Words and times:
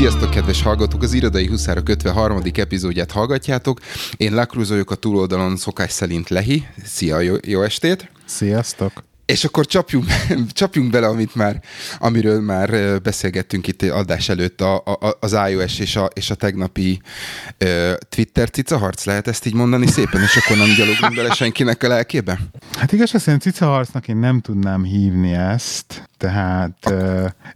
Sziasztok, 0.00 0.30
kedves 0.30 0.62
hallgatók! 0.62 1.02
Az 1.02 1.12
Irodai 1.12 1.46
Huszárok 1.46 1.88
53. 1.88 2.42
epizódját 2.54 3.10
hallgatjátok. 3.10 3.80
Én 4.16 4.34
Lakrúz 4.34 4.68
vagyok 4.68 4.90
a 4.90 4.94
túloldalon 4.94 5.56
szokás 5.56 5.90
szerint 5.92 6.28
Lehi. 6.28 6.66
Szia, 6.84 7.20
jó, 7.20 7.34
jó 7.42 7.62
estét! 7.62 8.10
Sziasztok! 8.24 9.09
És 9.30 9.44
akkor 9.44 9.66
csapjunk, 9.66 10.04
csapjunk 10.52 10.90
bele, 10.90 11.06
amit 11.06 11.34
már, 11.34 11.60
amiről 11.98 12.40
már 12.40 13.00
beszélgettünk 13.02 13.66
itt 13.66 13.82
adás 13.82 14.28
előtt, 14.28 14.60
a, 14.60 14.76
a, 14.76 15.16
az 15.20 15.36
iOS 15.50 15.78
és 15.78 15.96
a, 15.96 16.04
és 16.14 16.30
a 16.30 16.34
tegnapi 16.34 17.00
uh, 17.64 17.92
Twitter 18.08 18.50
cica 18.50 18.78
harc, 18.78 19.04
lehet 19.04 19.28
ezt 19.28 19.46
így 19.46 19.54
mondani 19.54 19.86
szépen, 19.86 20.20
és 20.20 20.36
akkor 20.36 20.56
nem 20.56 20.74
gyalogunk 20.76 21.14
bele 21.14 21.34
senkinek 21.34 21.82
a 21.82 21.88
lelkébe? 21.88 22.38
Hát 22.78 22.92
igaz, 22.92 23.12
szerint 23.20 23.42
cica 23.42 23.66
harcnak 23.66 24.08
én 24.08 24.16
nem 24.16 24.40
tudnám 24.40 24.84
hívni 24.84 25.32
ezt, 25.32 26.08
tehát 26.20 26.94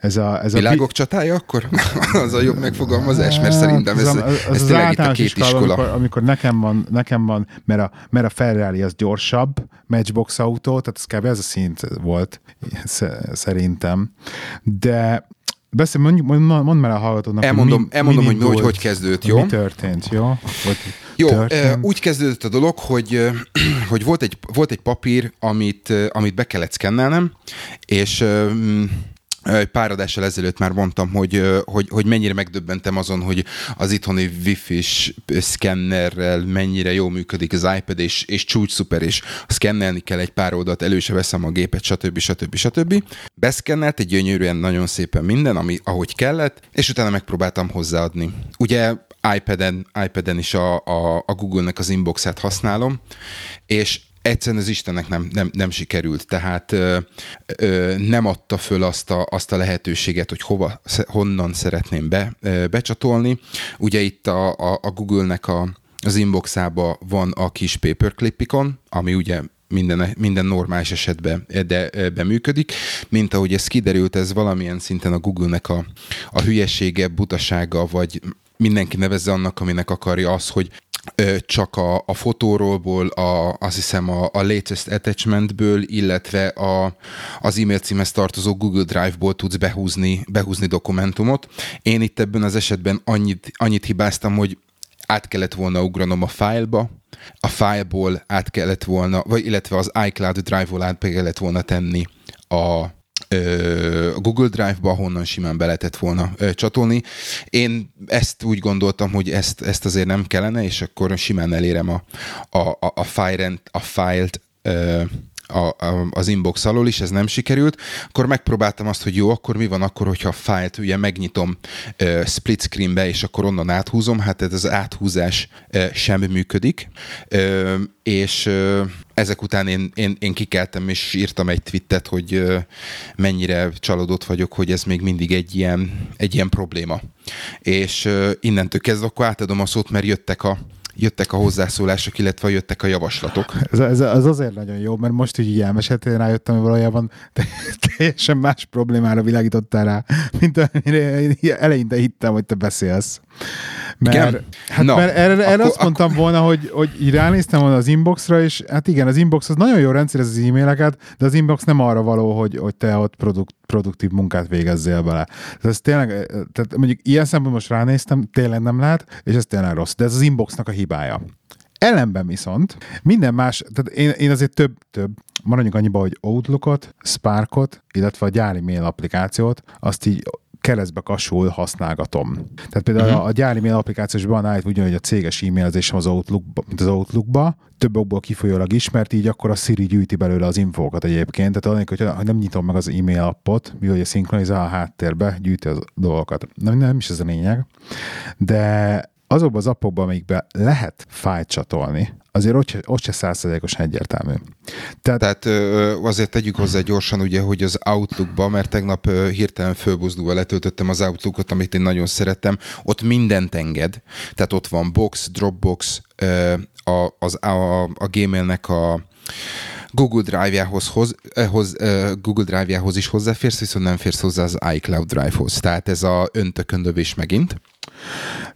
ez 0.01 0.16
a... 0.16 0.43
Ez 0.43 0.52
Világok 0.52 0.91
a... 0.91 0.93
csatája 0.93 1.34
akkor? 1.34 1.69
az 2.25 2.33
a 2.33 2.41
jobb 2.41 2.59
megfogalmazás, 2.59 3.41
mert 3.41 3.52
szerintem 3.52 3.98
ez, 3.98 4.06
ez, 4.06 4.16
ez, 4.16 4.47
az 4.48 4.62
tényleg 4.62 4.93
itt 4.93 4.98
a 4.98 5.12
két 5.12 5.27
iskola. 5.27 5.47
iskola. 5.47 5.73
Amikor, 5.73 5.95
amikor 5.95 6.23
nekem 6.23 6.61
van, 6.61 6.87
nekem 6.91 7.27
van 7.27 7.47
mert, 7.65 7.80
a, 7.80 7.91
mert 8.11 8.27
a 8.27 8.29
Ferrari 8.29 8.83
az 8.83 8.95
gyorsabb, 8.95 9.65
matchbox 9.87 10.38
autó, 10.38 10.80
tehát 10.80 10.98
ez 10.98 11.05
kb. 11.05 11.25
ez 11.25 11.38
a 11.38 11.43
szint 11.64 12.00
volt 12.02 12.41
szerintem. 13.32 14.12
De 14.62 15.27
Beszélj, 15.70 16.04
mondjuk, 16.04 16.27
mond, 16.27 16.64
mond 16.64 16.80
már 16.80 16.90
a 16.90 16.98
hallgatónak, 16.98 17.45
elmondom, 17.45 17.82
mi, 17.82 17.88
elmondom 17.90 18.24
mi 18.24 18.34
hogy, 18.34 18.42
hogy 18.42 18.60
hogy 18.60 18.78
kezdődött, 18.78 19.24
jó? 19.24 19.40
Mi 19.42 19.46
történt, 19.46 20.09
jó? 20.10 20.38
Vagy 20.64 20.77
jó, 21.16 21.28
történt? 21.28 21.84
úgy 21.84 22.00
kezdődött 22.00 22.45
a 22.45 22.48
dolog, 22.48 22.78
hogy, 22.78 23.30
hogy 23.90 24.04
volt, 24.04 24.23
egy, 24.23 24.38
volt 24.54 24.70
egy 24.70 24.80
papír, 24.80 25.32
amit, 25.38 25.92
amit 26.09 26.34
be 26.34 26.45
kellett 26.45 26.73
szkennelnem, 26.73 27.32
és 27.87 28.20
egy 28.20 28.88
pár 29.73 29.91
adással 29.91 30.25
ezelőtt 30.25 30.59
már 30.59 30.71
mondtam, 30.71 31.11
hogy, 31.11 31.62
hogy, 31.65 31.88
hogy 31.91 32.07
mennyire 32.07 32.32
megdöbbentem 32.32 32.96
azon, 32.96 33.23
hogy 33.23 33.45
az 33.77 33.93
itthoni 33.93 34.30
wifi-s 34.45 35.15
szkennerrel 35.27 36.45
mennyire 36.45 36.93
jól 36.93 37.10
működik 37.10 37.52
az 37.52 37.68
iPad, 37.77 37.99
és, 37.99 38.23
és 38.23 38.45
csúcs 38.45 38.73
szuper, 38.73 39.02
és 39.02 39.23
szkennelni 39.46 40.01
kell 40.01 40.18
egy 40.18 40.30
pár 40.30 40.55
oldalt, 40.55 40.83
elő 40.83 40.99
veszem 41.09 41.45
a 41.45 41.51
gépet, 41.51 41.83
stb. 41.83 42.18
stb. 42.18 42.55
stb. 42.55 43.02
Beszkennelt 43.35 44.01
egy 44.01 44.07
gyönyörűen 44.07 44.57
nagyon 44.57 44.87
szépen 44.87 45.24
minden, 45.24 45.57
ami 45.57 45.79
ahogy 45.85 46.15
kellett, 46.15 46.61
és 46.73 46.88
utána 46.88 47.11
megpróbáltam 47.11 47.71
hozzáadni. 47.71 48.35
Ugye 48.59 48.95
iPad-en, 49.35 49.87
iPad-en 50.05 50.38
is 50.38 50.55
a, 50.55 50.74
a, 50.74 51.16
a 51.27 51.35
Google-nek 51.35 51.79
az 51.79 51.88
inboxát 51.88 52.38
használom, 52.38 53.01
és 53.66 54.01
egyszerűen 54.25 54.63
az 54.63 54.69
Istennek 54.69 55.09
nem, 55.09 55.29
nem, 55.33 55.51
nem 55.53 55.71
sikerült, 55.71 56.27
tehát 56.27 56.73
ö, 56.73 56.99
ö, 57.57 57.95
nem 57.99 58.27
adta 58.27 58.59
föl 58.59 58.83
azt 58.83 59.11
a, 59.11 59.27
azt 59.30 59.53
a 59.53 59.57
lehetőséget, 59.57 60.29
hogy 60.29 60.41
hova, 60.41 60.80
honnan 61.07 61.53
szeretném 61.53 62.09
be, 62.09 62.37
ö, 62.41 62.67
becsatolni. 62.67 63.39
Ugye 63.79 64.00
itt 64.00 64.27
a, 64.27 64.56
a, 64.56 64.78
a 64.83 64.91
Google-nek 64.91 65.49
a, 65.49 65.69
az 66.06 66.17
inboxába 66.17 66.99
van 67.09 67.31
a 67.31 67.50
kis 67.50 67.77
paperclipikon, 67.77 68.78
ami 68.89 69.15
ugye 69.15 69.43
minden, 69.69 70.15
minden 70.19 70.47
normális 70.47 70.93
esetben 70.93 71.47
de 71.67 72.11
beműködik, 72.11 72.72
mint 73.09 73.34
ahogy 73.34 73.55
ez 73.55 73.67
kiderült, 73.67 74.17
ez 74.17 74.33
valamilyen 74.33 74.78
szinten 74.78 75.12
a 75.12 75.19
Google-nek 75.19 75.69
a, 75.69 75.87
a 76.31 76.41
hülyesége, 76.41 77.09
butasága, 77.09 77.87
vagy 77.87 78.21
mindenki 78.56 78.97
nevezze 78.97 79.33
annak, 79.33 79.61
aminek 79.61 79.91
akarja 79.91 80.33
az, 80.33 80.49
hogy 80.49 80.71
csak 81.47 81.77
a, 81.77 82.03
a 82.06 82.15
fotóról, 82.15 83.06
a, 83.06 83.56
azt 83.59 83.75
hiszem 83.75 84.09
a, 84.09 84.25
a 84.33 84.43
latest 84.43 84.88
attachmentből, 84.88 85.83
illetve 85.83 86.47
a, 86.47 86.97
az 87.41 87.59
e-mail 87.59 87.78
címhez 87.78 88.12
tartozó 88.12 88.56
Google 88.56 88.83
Drive-ból 88.83 89.34
tudsz 89.34 89.56
behúzni, 89.56 90.25
behúzni 90.28 90.66
dokumentumot. 90.66 91.49
Én 91.83 92.00
itt 92.00 92.21
ebben 92.21 92.43
az 92.43 92.56
esetben 92.56 93.00
annyit, 93.05 93.50
annyit 93.55 93.84
hibáztam, 93.84 94.37
hogy 94.37 94.59
át 95.06 95.28
kellett 95.28 95.55
volna 95.55 95.83
ugranom 95.83 96.23
a 96.23 96.27
fájlba, 96.27 96.91
a 97.41 97.49
fájlból 97.49 98.23
át 98.27 98.51
kellett 98.51 98.84
volna, 98.84 99.23
vagy 99.27 99.47
illetve 99.47 99.77
az 99.77 99.91
iCloud 100.07 100.39
Drive-ból 100.39 100.83
át 100.83 100.99
kellett 100.99 101.39
volna 101.39 101.62
tenni 101.62 102.03
a, 102.49 102.84
a 104.15 104.21
Google 104.21 104.49
Drive-ba, 104.49 104.95
honnan 104.95 105.25
simán 105.25 105.56
be 105.56 105.65
lehetett 105.65 105.97
volna 105.97 106.34
csatolni. 106.55 107.03
Én 107.45 107.93
ezt 108.06 108.43
úgy 108.43 108.59
gondoltam, 108.59 109.12
hogy 109.12 109.31
ezt, 109.31 109.61
ezt 109.61 109.84
azért 109.84 110.06
nem 110.06 110.27
kellene, 110.27 110.65
és 110.65 110.83
akkor 110.83 111.19
simán 111.19 111.53
elérem 111.53 111.89
a, 111.89 112.05
a, 112.59 112.69
a, 112.69 112.93
a, 112.95 113.05
file 113.05 113.53
a 113.71 113.81
file-t 113.81 114.41
a, 115.54 115.76
a, 115.87 116.06
az 116.10 116.28
inbox 116.28 116.65
alól 116.65 116.87
is, 116.87 117.00
ez 117.00 117.10
nem 117.10 117.26
sikerült, 117.26 117.76
akkor 118.09 118.26
megpróbáltam 118.26 118.87
azt, 118.87 119.03
hogy 119.03 119.16
jó, 119.16 119.31
akkor 119.31 119.56
mi 119.56 119.66
van 119.66 119.82
akkor, 119.82 120.06
hogyha 120.06 120.28
a 120.28 120.32
fájlt 120.32 120.78
ugye 120.78 120.97
megnyitom 120.97 121.59
uh, 122.00 122.26
split 122.26 122.62
screenbe, 122.62 123.09
és 123.09 123.22
akkor 123.22 123.44
onnan 123.44 123.70
áthúzom, 123.70 124.19
hát 124.19 124.42
ez 124.42 124.53
az 124.53 124.69
áthúzás 124.69 125.48
uh, 125.75 125.92
sem 125.92 126.20
működik, 126.20 126.88
uh, 127.34 127.75
és 128.03 128.47
uh, 128.47 128.81
ezek 129.15 129.42
után 129.42 129.69
én, 129.69 129.91
én, 129.94 130.16
én 130.19 130.34
kikeltem, 130.34 130.88
és 130.88 131.15
írtam 131.15 131.48
egy 131.48 131.62
twittet, 131.62 132.06
hogy 132.06 132.34
uh, 132.34 132.56
mennyire 133.16 133.71
csalódott 133.78 134.25
vagyok, 134.25 134.53
hogy 134.53 134.72
ez 134.72 134.82
még 134.82 135.00
mindig 135.00 135.32
egy 135.32 135.54
ilyen, 135.54 136.09
egy 136.16 136.34
ilyen 136.34 136.48
probléma. 136.48 137.00
És 137.59 138.04
uh, 138.04 138.31
innentől 138.41 138.81
kezdve 138.81 139.06
akkor 139.06 139.26
átadom 139.26 139.60
a 139.60 139.66
szót, 139.66 139.91
mert 139.91 140.04
jöttek 140.04 140.42
a, 140.42 140.59
jöttek 140.97 141.32
a 141.32 141.37
hozzászólások, 141.37 142.19
illetve 142.19 142.50
jöttek 142.50 142.82
a 142.82 142.87
javaslatok. 142.87 143.53
Ez, 143.72 143.78
ez, 143.78 144.00
ez 144.00 144.25
azért 144.25 144.55
nagyon 144.55 144.77
jó, 144.77 144.97
mert 144.97 145.12
most 145.12 145.38
így 145.38 145.60
elmeséltél, 145.60 146.16
rájöttem, 146.16 146.55
hogy 146.55 146.65
valójában 146.65 147.10
teljesen 147.97 148.37
más 148.37 148.65
problémára 148.65 149.22
világítottál 149.22 149.84
rá, 149.84 150.04
mint 150.41 150.59
amire 150.59 151.59
eleinte 151.59 151.97
hittem, 151.97 152.33
hogy 152.33 152.44
te 152.44 152.54
beszélsz. 152.54 153.21
Mert, 153.99 154.17
igen? 154.17 154.45
Hát 154.69 154.84
Na, 154.84 154.97
mert 154.97 155.17
erre, 155.17 155.33
erre 155.33 155.53
akkor, 155.53 155.67
azt 155.67 155.83
mondtam 155.83 156.06
akkor... 156.06 156.19
volna, 156.19 156.41
hogy, 156.41 156.71
hogy 156.72 156.91
így 157.00 157.11
ránéztem 157.11 157.61
volna 157.61 157.77
az 157.77 157.87
inboxra, 157.87 158.43
és 158.43 158.62
hát 158.69 158.89
igen, 158.89 159.06
az 159.06 159.17
inbox 159.17 159.49
az 159.49 159.56
nagyon 159.56 159.78
jó 159.81 159.91
rendszer, 159.91 160.21
ez 160.21 160.28
az 160.28 160.39
e-maileket, 160.39 160.99
de 161.19 161.27
az 161.27 161.34
inbox 161.34 161.65
nem 161.65 161.81
arra 161.81 162.03
való, 162.03 162.39
hogy, 162.39 162.56
hogy 162.56 162.75
te 162.75 162.97
ott 162.97 163.17
produkt, 163.17 163.55
produktív 163.67 164.11
munkát 164.11 164.49
végezzél 164.49 165.03
bele. 165.03 165.25
Tehát 165.25 165.65
ez 165.65 165.81
tényleg, 165.81 166.09
tehát 166.53 166.77
mondjuk 166.77 166.99
ilyen 167.03 167.25
szempontból 167.25 167.53
most 167.53 167.69
ránéztem, 167.69 168.22
tényleg 168.33 168.61
nem 168.61 168.81
lehet, 168.81 169.22
és 169.22 169.34
ez 169.34 169.47
tényleg 169.47 169.75
rossz, 169.75 169.95
de 169.95 170.05
ez 170.05 170.15
az 170.15 170.21
inboxnak 170.21 170.69
a 170.69 170.72
hibája. 170.72 171.21
Ellenben 171.78 172.27
viszont 172.27 172.77
minden 173.03 173.34
más, 173.34 173.62
tehát 173.75 173.99
én, 173.99 174.11
én 174.11 174.31
azért 174.31 174.55
több, 174.55 174.72
több, 174.91 175.11
maradjunk 175.45 175.75
annyiba, 175.75 175.99
hogy 175.99 176.19
Outlookot, 176.21 176.95
Sparkot, 177.03 177.84
illetve 177.95 178.27
a 178.27 178.28
gyári 178.28 178.61
mail 178.61 178.84
applikációt, 178.84 179.62
azt 179.81 180.06
így 180.06 180.22
keresztbe 180.65 181.01
kasul 181.01 181.49
használgatom. 181.49 182.35
Tehát 182.55 182.83
például 182.83 183.09
uh-huh. 183.09 183.25
a, 183.25 183.31
gyári 183.31 183.61
mail 183.61 183.75
applikációsban 183.75 184.45
állt 184.45 184.65
ugyanúgy 184.65 184.95
a 184.95 184.99
céges 184.99 185.43
e-mailzésem 185.43 185.97
az 185.97 186.07
Outlook, 186.07 186.43
mint 186.67 186.81
az 186.81 186.87
Outlookba, 186.87 187.57
több 187.79 187.97
okból 187.97 188.21
kifolyólag 188.21 188.73
ismert, 188.73 189.13
így 189.13 189.27
akkor 189.27 189.51
a 189.51 189.55
Siri 189.55 189.87
gyűjti 189.87 190.17
belőle 190.17 190.47
az 190.47 190.57
infókat 190.57 191.05
egyébként. 191.05 191.61
Tehát 191.61 191.77
annak, 191.77 191.89
hogy, 191.89 192.25
nem 192.27 192.37
nyitom 192.37 192.65
meg 192.65 192.77
az 192.77 192.89
e-mail 192.89 193.23
appot, 193.23 193.75
mi 193.81 193.87
hogy 193.87 194.05
szinkronizál 194.05 194.65
a 194.65 194.69
háttérbe, 194.69 195.39
gyűjti 195.41 195.69
az 195.69 195.79
dolgokat. 195.95 196.47
Nem, 196.55 196.79
nem 196.79 196.97
is 196.97 197.11
ez 197.11 197.21
a 197.21 197.25
lényeg. 197.25 197.67
De 198.39 199.03
azokban 199.27 199.61
az 199.61 199.67
appokban, 199.67 200.05
amikbe 200.05 200.47
lehet 200.59 201.07
fájt 201.09 201.49
csatolni, 201.49 202.13
azért 202.37 202.55
ott, 202.55 202.77
ott 202.87 203.03
se 203.03 203.12
százszerzékosan 203.12 203.81
egyértelmű. 203.81 204.34
Tehát, 205.03 205.21
Tehát 205.21 205.47
azért 206.03 206.31
tegyük 206.31 206.56
hozzá 206.56 206.81
gyorsan, 206.81 207.21
ugye, 207.21 207.41
hogy 207.41 207.62
az 207.62 207.78
Outlookba, 207.84 208.49
mert 208.49 208.71
tegnap 208.71 209.11
hirtelen 209.11 209.75
fölbuzdulva 209.75 210.34
letöltöttem 210.34 210.89
az 210.89 211.00
Outlookot, 211.00 211.50
amit 211.50 211.75
én 211.75 211.81
nagyon 211.81 212.06
szerettem, 212.06 212.59
ott 212.83 213.03
mindent 213.03 213.55
enged. 213.55 214.03
Tehát 214.34 214.53
ott 214.53 214.67
van 214.67 214.93
Box, 214.93 215.31
Dropbox, 215.31 216.00
a, 216.84 217.09
az, 217.19 217.45
a, 217.45 217.83
a 217.83 218.09
Gmailnek 218.11 218.69
a 218.69 219.01
Google 219.91 220.22
Drive-jához 220.22 220.89
hoz, 220.89 221.15
hoz, 221.51 221.77
Google 222.21 222.45
Drive-jához 222.45 222.97
is 222.97 223.06
hozzáférsz, 223.06 223.59
viszont 223.59 223.84
nem 223.84 223.97
férsz 223.97 224.21
hozzá 224.21 224.42
az 224.42 224.59
iCloud 224.75 225.07
Drive-hoz. 225.07 225.60
Tehát 225.60 225.89
ez 225.89 226.03
a 226.03 226.28
öntököndövés 226.33 227.15
megint. 227.15 227.60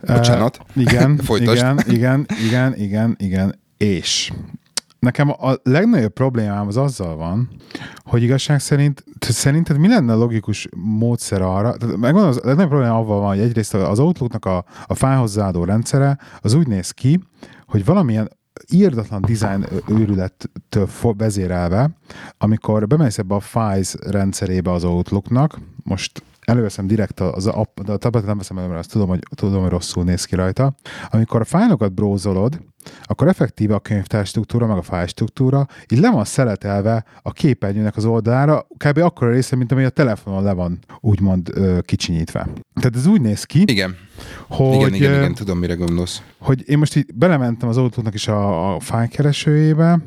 Bocsánat. 0.06 0.58
Uh, 0.76 0.82
igen, 0.82 1.20
igen, 1.48 1.84
igen, 1.88 2.26
igen, 2.38 2.74
igen, 2.76 3.16
igen, 3.18 3.54
és 3.78 4.32
nekem 4.98 5.28
a 5.28 5.54
legnagyobb 5.62 6.12
problémám 6.12 6.66
az 6.66 6.76
azzal 6.76 7.16
van, 7.16 7.48
hogy 8.04 8.22
igazság 8.22 8.60
szerint, 8.60 9.04
szerinted 9.20 9.78
mi 9.78 9.88
lenne 9.88 10.14
logikus 10.14 10.68
módszer 10.76 11.42
arra, 11.42 11.76
tehát 11.76 11.96
megmondom, 11.96 12.30
a 12.30 12.46
legnagyobb 12.46 12.68
problémám 12.68 12.96
avval 12.96 13.20
van, 13.20 13.28
hogy 13.28 13.44
egyrészt 13.44 13.74
az 13.74 13.98
Outlooknak 13.98 14.44
a, 14.44 14.64
a 14.86 14.94
fájhozzáadó 14.94 15.64
rendszere 15.64 16.18
az 16.40 16.54
úgy 16.54 16.66
néz 16.66 16.90
ki, 16.90 17.20
hogy 17.66 17.84
valamilyen 17.84 18.30
írdatlan 18.72 19.20
design 19.20 19.64
őrülettől 19.88 20.88
vezérelve, 21.00 21.90
amikor 22.38 22.86
bemész 22.86 23.18
ebbe 23.18 23.34
a 23.34 23.40
Files 23.40 23.94
rendszerébe 24.00 24.72
az 24.72 24.84
Outlooknak, 24.84 25.58
most 25.84 26.22
előveszem 26.48 26.86
direkt 26.86 27.20
az 27.20 27.46
app, 27.46 27.80
de 27.80 27.92
a 27.92 27.96
tabletet 27.96 28.28
nem 28.28 28.38
veszem 28.38 28.58
elő, 28.58 28.66
mert 28.66 28.78
azt 28.78 28.90
tudom, 28.90 29.08
hogy, 29.08 29.22
tudom, 29.34 29.60
hogy 29.60 29.70
rosszul 29.70 30.04
néz 30.04 30.24
ki 30.24 30.34
rajta. 30.34 30.74
Amikor 31.10 31.40
a 31.40 31.44
fájlokat 31.44 31.92
brózolod, 31.92 32.60
akkor 33.02 33.28
effektíve 33.28 33.74
a 33.74 33.78
könyvtár 33.78 34.26
struktúra, 34.26 34.66
meg 34.66 34.76
a 34.76 34.82
fájl 34.82 35.06
struktúra 35.06 35.66
így 35.88 35.98
le 35.98 36.10
van 36.10 36.24
szeletelve 36.24 37.04
a 37.22 37.32
képernyőnek 37.32 37.96
az 37.96 38.04
oldalára, 38.04 38.66
kb. 38.76 38.98
akkora 38.98 39.30
része, 39.30 39.56
mint 39.56 39.72
ami 39.72 39.84
a 39.84 39.88
telefonon 39.88 40.42
le 40.42 40.52
van 40.52 40.78
úgymond 41.00 41.50
ö, 41.54 41.78
kicsinyítve. 41.80 42.48
Tehát 42.74 42.96
ez 42.96 43.06
úgy 43.06 43.20
néz 43.20 43.44
ki, 43.44 43.62
Igen. 43.66 43.96
hogy, 44.48 44.74
igen, 44.74 44.94
igen, 44.94 45.14
igen, 45.14 45.34
tudom, 45.34 45.58
mire 45.58 45.74
gondolsz. 45.74 46.22
hogy 46.38 46.68
én 46.68 46.78
most 46.78 46.96
így 46.96 47.14
belementem 47.14 47.68
az 47.68 47.76
outlook 47.76 48.14
is 48.14 48.28
a, 48.28 48.74
a 48.74 48.80
fájlkeresőjébe, 48.80 49.98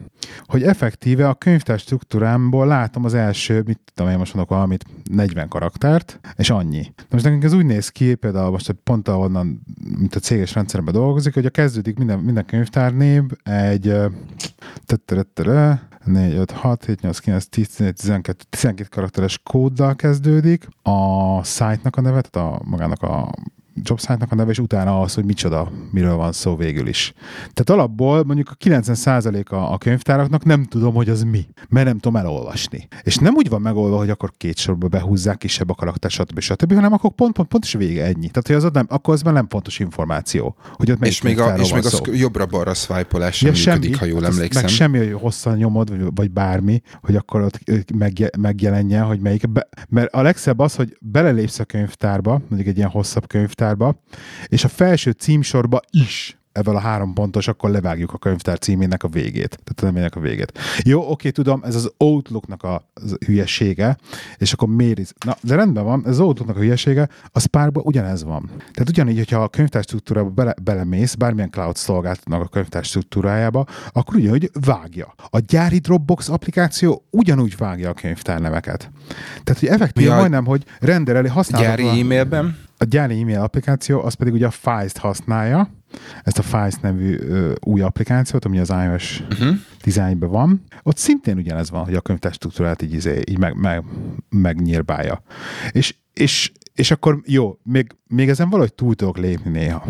hogy 0.46 0.64
effektíve 0.64 1.28
a 1.28 1.34
könyvtár 1.34 1.80
struktúrámból 1.80 2.68
látom 2.68 3.06
az 3.06 3.14
első, 3.14 3.62
mit 3.66 3.80
tudom 3.94 4.12
én 4.12 4.18
most 4.18 4.34
mondok 4.34 4.54
valamit, 4.54 4.86
40 5.12 5.48
karaktert, 5.48 6.20
és 6.36 6.50
annyi. 6.50 6.94
Na 6.98 7.06
most 7.10 7.24
nekünk 7.24 7.44
ez 7.44 7.54
úgy 7.54 7.66
néz 7.66 7.90
ki, 7.90 8.16
például 8.16 8.52
most 8.52 8.72
pont 8.84 9.08
ahonnan, 9.08 9.62
mint 9.98 10.16
a 10.16 10.20
céges 10.20 10.54
rendszerben 10.54 10.94
dolgozik, 10.94 11.34
hogy 11.34 11.46
a 11.46 11.50
kezdődik 11.50 11.98
minden, 11.98 12.20
minden 12.20 12.46
könyvtárnév 12.46 13.24
egy 13.44 13.88
ö, 13.88 14.08
4, 16.06 16.34
5, 16.36 16.52
6, 16.52 16.86
7, 16.86 17.02
8, 17.02 17.20
9, 17.20 17.46
10, 17.46 17.68
11, 17.68 17.96
12, 17.96 18.44
12 18.50 18.90
karakteres 18.90 19.40
kóddal 19.44 19.96
kezdődik, 19.96 20.68
a 20.82 21.44
site-nak 21.44 21.96
a 21.96 22.02
neve, 22.02 22.22
tehát 22.22 22.52
a, 22.52 22.62
magának 22.64 23.02
a 23.02 23.32
jobsite-nak 23.84 24.32
a 24.32 24.36
neve, 24.36 24.52
és 24.52 24.60
utána 24.60 25.02
az, 25.02 25.14
hogy 25.14 25.26
micsoda, 25.26 25.72
miről 25.92 26.16
van 26.16 26.32
szó 26.32 26.56
végül 26.56 26.88
is. 26.88 27.14
Tehát 27.54 27.70
alapból 27.70 28.24
mondjuk 28.24 28.50
a 28.50 28.56
90%-a 28.66 29.56
a 29.56 29.78
könyvtáraknak 29.78 30.44
nem 30.44 30.64
tudom, 30.64 30.94
hogy 30.94 31.10
az 31.10 31.24
mi, 31.24 31.46
mert 31.70 31.86
nem 31.86 31.98
tudom 31.98 32.18
elolvasni. 32.18 32.88
És 33.04 33.18
nem 33.18 33.34
úgy 33.36 33.50
van 33.50 33.62
megoldva, 33.62 33.98
hogy 33.98 34.10
akkor 34.10 34.32
két 34.38 34.58
sorba 34.58 34.88
behúzzák 34.88 35.38
kisebb 35.38 35.70
a 35.70 35.74
karakter, 35.74 36.12
stb. 36.12 36.40
stb., 36.40 36.74
hanem 36.74 36.94
akkor 36.94 37.12
pont, 37.12 37.34
pont, 37.34 37.48
pont 37.48 37.64
is 37.64 37.74
vége 37.74 38.04
ennyi. 38.04 38.28
Tehát, 38.28 38.48
hogy 38.48 38.56
az 38.56 38.66
ott 38.66 38.74
nem, 38.74 38.86
akkor 38.90 39.14
az 39.14 39.22
már 39.22 39.34
nem 39.34 39.48
pontos 39.48 39.80
információ. 39.80 40.56
Hogy 40.74 40.92
ott 40.92 41.00
melyik 41.00 41.16
És 41.16 41.22
még, 41.22 41.40
a, 41.40 41.56
és 41.58 41.74
még 41.74 41.86
az 41.86 42.02
jobbra-balra 42.14 42.74
swipe-olás 42.74 43.36
sem 43.36 43.54
Ja, 43.54 43.74
működik, 43.74 43.98
ha 43.98 44.06
jól 44.06 44.26
emlékszem. 44.26 44.62
Meg 44.62 44.72
semmi, 44.72 44.98
hogy 44.98 45.14
hosszan 45.14 45.58
nyomod, 45.58 45.90
vagy, 45.90 46.12
vagy 46.16 46.32
bármi, 46.32 46.82
hogy 47.02 47.16
akkor 47.16 47.42
ott 47.42 47.60
megje, 47.94 48.30
megjelenjen, 48.38 49.04
hogy 49.04 49.20
melyik. 49.20 49.50
Be, 49.50 49.68
mert 49.90 50.14
a 50.14 50.22
legszebb 50.22 50.60
az, 50.60 50.76
hogy 50.76 50.98
belelépsz 51.02 51.60
a 51.60 51.66
könyvtárba, 51.66 52.32
mondjuk 52.32 52.68
egy 52.68 52.78
ilyen 52.78 52.90
hosszabb 52.90 53.28
könyvtárba, 53.62 53.96
és 54.48 54.64
a 54.64 54.68
felső 54.68 55.12
címsorba 55.12 55.80
is 55.90 56.36
ebből 56.52 56.76
a 56.76 56.80
három 56.80 57.14
pontos, 57.14 57.48
akkor 57.48 57.70
levágjuk 57.70 58.14
a 58.14 58.18
könyvtár 58.18 58.60
címének 58.60 59.04
a 59.04 59.08
végét. 59.08 59.60
Tehát 59.64 59.82
a 59.82 59.86
neménynek 59.86 60.16
a 60.16 60.20
végét. 60.20 60.60
Jó, 60.84 61.12
oké, 61.12 61.30
tudom, 61.30 61.62
ez 61.64 61.76
az 61.76 61.92
Outlooknak 61.98 62.64
a 62.64 62.90
az 62.94 63.16
hülyesége, 63.26 63.98
és 64.38 64.54
akkor 64.54 64.68
miért 64.68 65.14
Na, 65.26 65.36
de 65.42 65.56
rendben 65.56 65.84
van, 65.84 66.02
ez 66.06 66.12
az 66.12 66.20
Outlooknak 66.20 66.58
a 66.58 66.60
hülyesége, 66.60 67.10
a 67.32 67.40
Sparkban 67.40 67.84
ugyanez 67.86 68.24
van. 68.24 68.50
Tehát 68.58 68.90
ugyanígy, 68.90 69.18
hogyha 69.18 69.44
a 69.44 69.48
könyvtár 69.48 69.84
struktúrába 69.84 70.30
bele, 70.30 70.54
belemész, 70.64 71.14
bármilyen 71.14 71.50
cloud 71.50 71.76
szolgáltatnak 71.76 72.42
a 72.42 72.48
könyvtár 72.48 72.84
struktúrájába, 72.84 73.66
akkor 73.92 74.16
ugyanúgy 74.16 74.50
vágja. 74.66 75.14
A 75.30 75.40
gyári 75.40 75.78
Dropbox 75.78 76.30
applikáció 76.30 77.06
ugyanúgy 77.10 77.58
vágja 77.58 77.90
a 77.90 77.94
könyvtárneveket. 77.94 78.92
Tehát, 79.44 79.60
hogy 79.60 79.70
effektív 79.70 80.06
Ja, 80.06 80.16
majdnem, 80.16 80.46
hogy 80.46 80.64
rendereli, 80.80 81.28
használja. 81.28 81.68
Gyári 81.68 82.00
e-mailben? 82.00 82.61
A 82.82 82.86
gyári 82.86 83.22
e-mail 83.22 83.40
applikáció, 83.40 84.02
az 84.04 84.14
pedig 84.14 84.34
ugye 84.34 84.46
a 84.46 84.52
Files-t 84.52 84.98
használja, 84.98 85.70
ezt 86.24 86.38
a 86.38 86.42
Files 86.42 86.76
nevű 86.82 87.18
ö, 87.18 87.54
új 87.64 87.82
applikációt, 87.82 88.46
ami 88.46 88.60
az 88.60 88.70
iOS 88.70 89.24
Uh-huh. 89.32 89.56
dizájnban 89.84 90.30
van. 90.30 90.64
Ott 90.84 90.98
szintén 90.98 91.38
ugyanez 91.38 91.70
van, 91.70 91.84
hogy 91.84 91.96
a 91.96 92.02
könyvtár 92.02 92.34
struktúrát 92.34 92.82
így, 92.82 92.94
izé, 92.94 93.22
így 93.30 93.38
meg, 93.38 93.56
meg, 93.56 93.84
megnyírbálja. 94.30 95.22
És, 95.72 95.96
és, 96.14 96.52
és 96.74 96.92
akkor 96.92 97.22
jó, 97.26 97.58
még, 97.64 97.96
még 98.08 98.30
ezen 98.30 98.50
valahogy 98.50 98.74
túl 98.74 98.96
tudok 98.96 99.18
lépni 99.18 99.52
néha. 99.52 99.84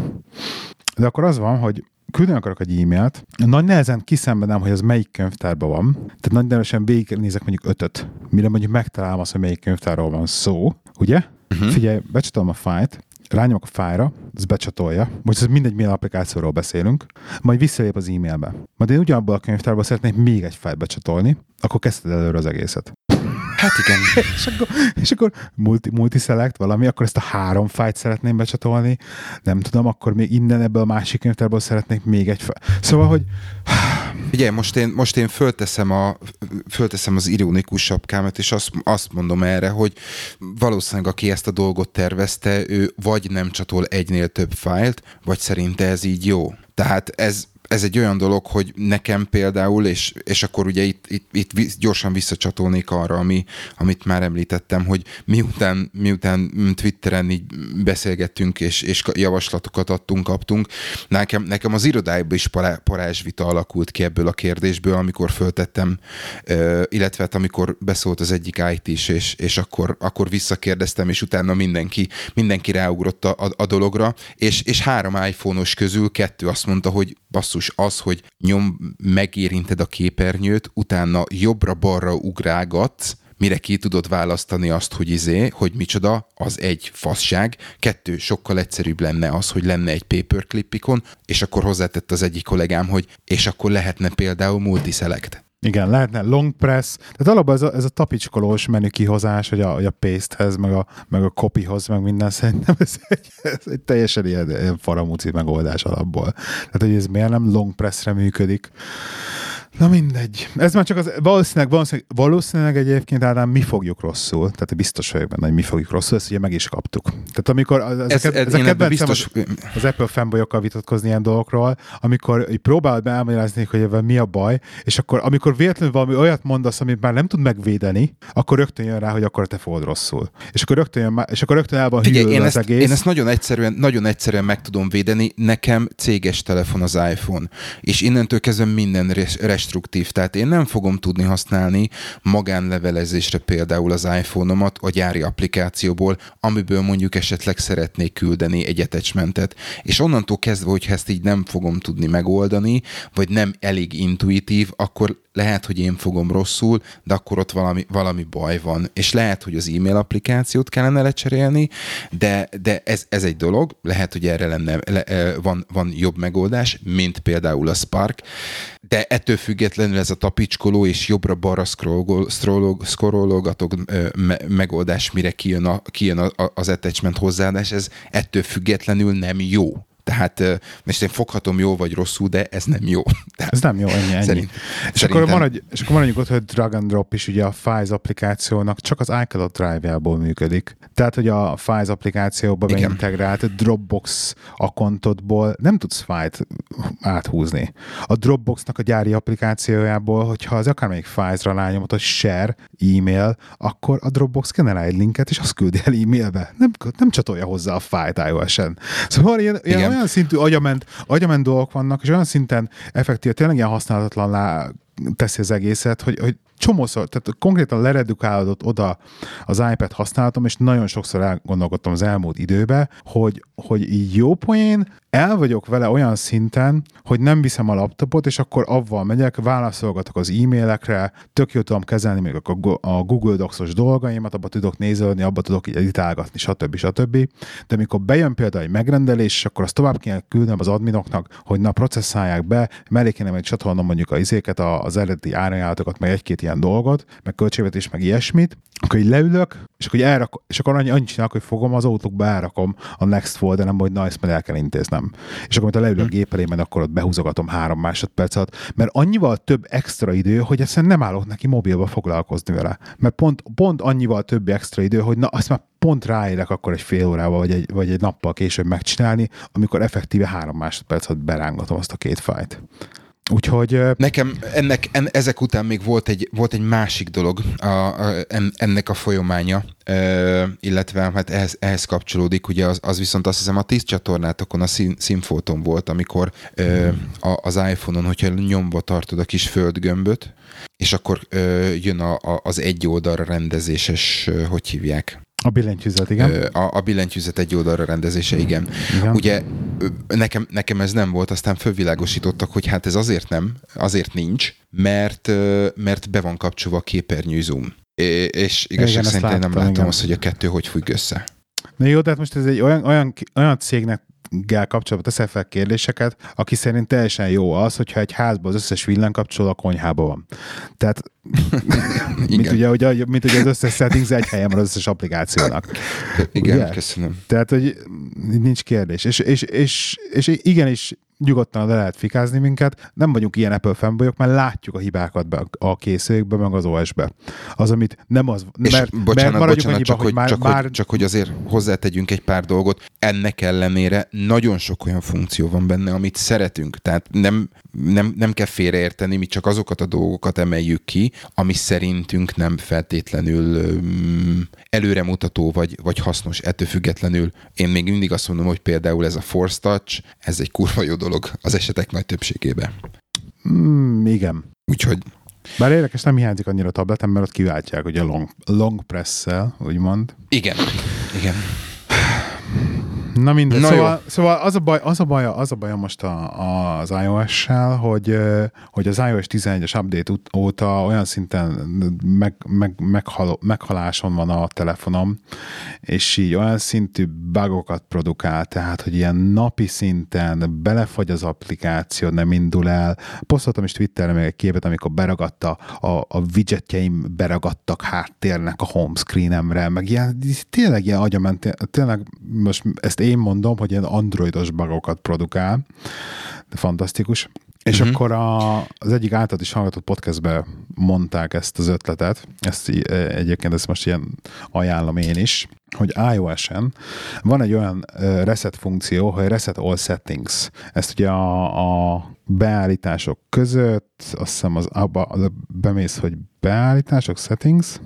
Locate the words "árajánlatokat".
245.34-246.00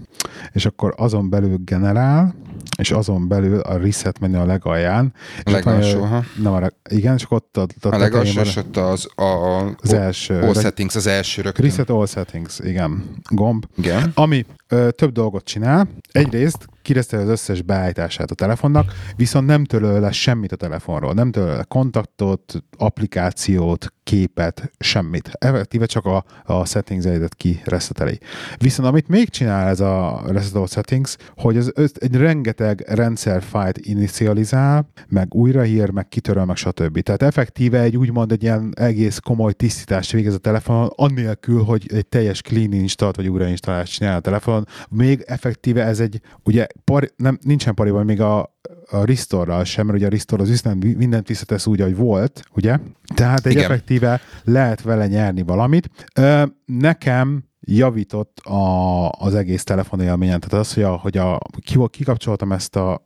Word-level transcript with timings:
és 0.52 0.66
akkor 0.66 0.94
azon 0.98 1.30
belül 1.30 1.58
generál, 1.58 2.36
és 2.78 2.92
azon 2.92 3.28
belül 3.28 3.60
a 3.60 3.78
reset 3.78 4.20
menü 4.20 4.38
a 4.38 4.46
legalján. 4.46 5.14
A 5.44 5.52
legalsó, 5.52 6.02
ha? 6.04 6.24
Nem 6.42 6.54
a 6.54 6.68
igen, 6.90 7.16
és 7.16 7.26
ott 7.30 7.58
a, 7.58 7.68
a, 7.82 7.96
a 7.96 7.98
legalsó, 7.98 8.42
és 8.42 8.56
ott 8.56 8.78
az, 8.78 9.08
a, 9.16 9.24
a, 9.24 9.76
az 9.82 9.94
első. 9.94 10.40
All 10.42 10.54
settings, 10.54 10.96
az 10.96 11.08
első 11.08 11.42
rögtön. 11.42 11.66
Reset 11.66 11.90
all 11.90 12.06
settings, 12.06 12.60
igen, 12.60 13.04
gomb. 13.30 13.66
Igen. 13.78 14.12
Ami 14.16 14.46
ö, 14.68 14.92
több 14.92 15.12
dolgot 15.12 15.44
csinál. 15.44 15.88
Egyrészt 16.12 16.68
kireszteli 16.86 17.24
az 17.24 17.30
összes 17.30 17.62
beállítását 17.62 18.32
a 18.32 18.36
telefonnak, 18.36 18.94
viszont 19.16 19.48
nem 19.48 19.64
töröl 19.64 20.00
le 20.00 20.12
semmit 20.12 20.52
a 20.52 20.56
telefonról. 20.56 21.14
Nem 21.14 21.32
töröl 21.32 21.56
le 21.56 21.64
kontaktot, 21.64 22.64
applikációt, 22.78 23.94
képet, 24.04 24.72
semmit. 24.80 25.32
Effektíve 25.34 25.86
csak 25.86 26.06
a, 26.06 26.26
a 26.44 26.66
settings 26.66 27.06
ki 27.38 27.62
kireszteteli. 27.64 28.20
Viszont 28.58 28.88
amit 28.88 29.08
még 29.08 29.30
csinál 29.30 29.68
ez 29.68 29.80
a 29.80 30.24
Resetable 30.28 30.68
Settings, 30.68 31.16
hogy 31.36 31.58
össz, 31.74 31.92
egy 32.00 32.16
rengeteg 32.16 32.84
rendszerfájt 32.88 33.78
inicializál, 33.78 34.90
meg 35.08 35.34
újrahír, 35.34 35.90
meg 35.90 36.08
kitöröl, 36.08 36.46
meg 36.46 36.56
stb. 36.56 37.00
Tehát 37.00 37.22
effektíve 37.22 37.80
egy 37.80 37.98
úgymond 37.98 38.32
egy 38.32 38.44
ilyen 38.44 38.74
egész 38.76 39.20
komoly 39.20 39.54
tisztítást 39.54 40.12
végez 40.12 40.34
a 40.34 40.38
telefonon, 40.38 40.90
annélkül, 40.96 41.64
hogy 41.64 41.86
egy 41.94 42.08
teljes 42.08 42.42
clean 42.42 42.74
installt 42.74 43.16
vagy 43.16 43.28
újrainstalálást 43.28 43.94
csinál 43.94 44.18
a 44.18 44.20
telefonon. 44.20 44.68
Még 44.90 45.24
effektíve 45.28 45.84
ez 45.84 46.00
egy, 46.00 46.22
ugye 46.44 46.68
par, 46.84 47.12
nem, 47.16 47.38
nincsen 47.42 47.74
pariban 47.74 48.06
még 48.06 48.22
a, 48.22 48.40
a 48.90 49.06
restore 49.06 49.64
sem, 49.64 49.86
mert 49.86 49.98
ugye 49.98 50.08
a 50.08 50.10
Restore 50.10 50.42
az 50.42 50.50
viszont 50.50 50.98
mindent 50.98 51.28
visszatesz 51.28 51.68
úgy, 51.68 51.82
ahogy 51.82 51.96
volt, 51.96 52.44
ugye? 52.56 52.80
Tehát 53.16 53.46
egy 53.46 53.52
Igen. 53.52 53.64
effektíve 53.64 54.22
lehet 54.44 54.82
vele 54.82 55.08
nyerni 55.08 55.42
valamit. 55.42 55.90
Ö, 56.16 56.44
nekem 56.66 57.44
javított 57.66 58.40
a, 58.40 59.10
az 59.10 59.36
egész 59.36 59.64
telefonélményen. 59.64 60.40
Tehát 60.40 60.66
az, 60.66 60.74
hogy, 60.74 60.84
a, 60.84 60.92
hogy 60.92 61.18
a, 61.18 61.40
kikapcsoltam 61.90 62.52
ezt 62.52 62.76
a, 62.76 63.02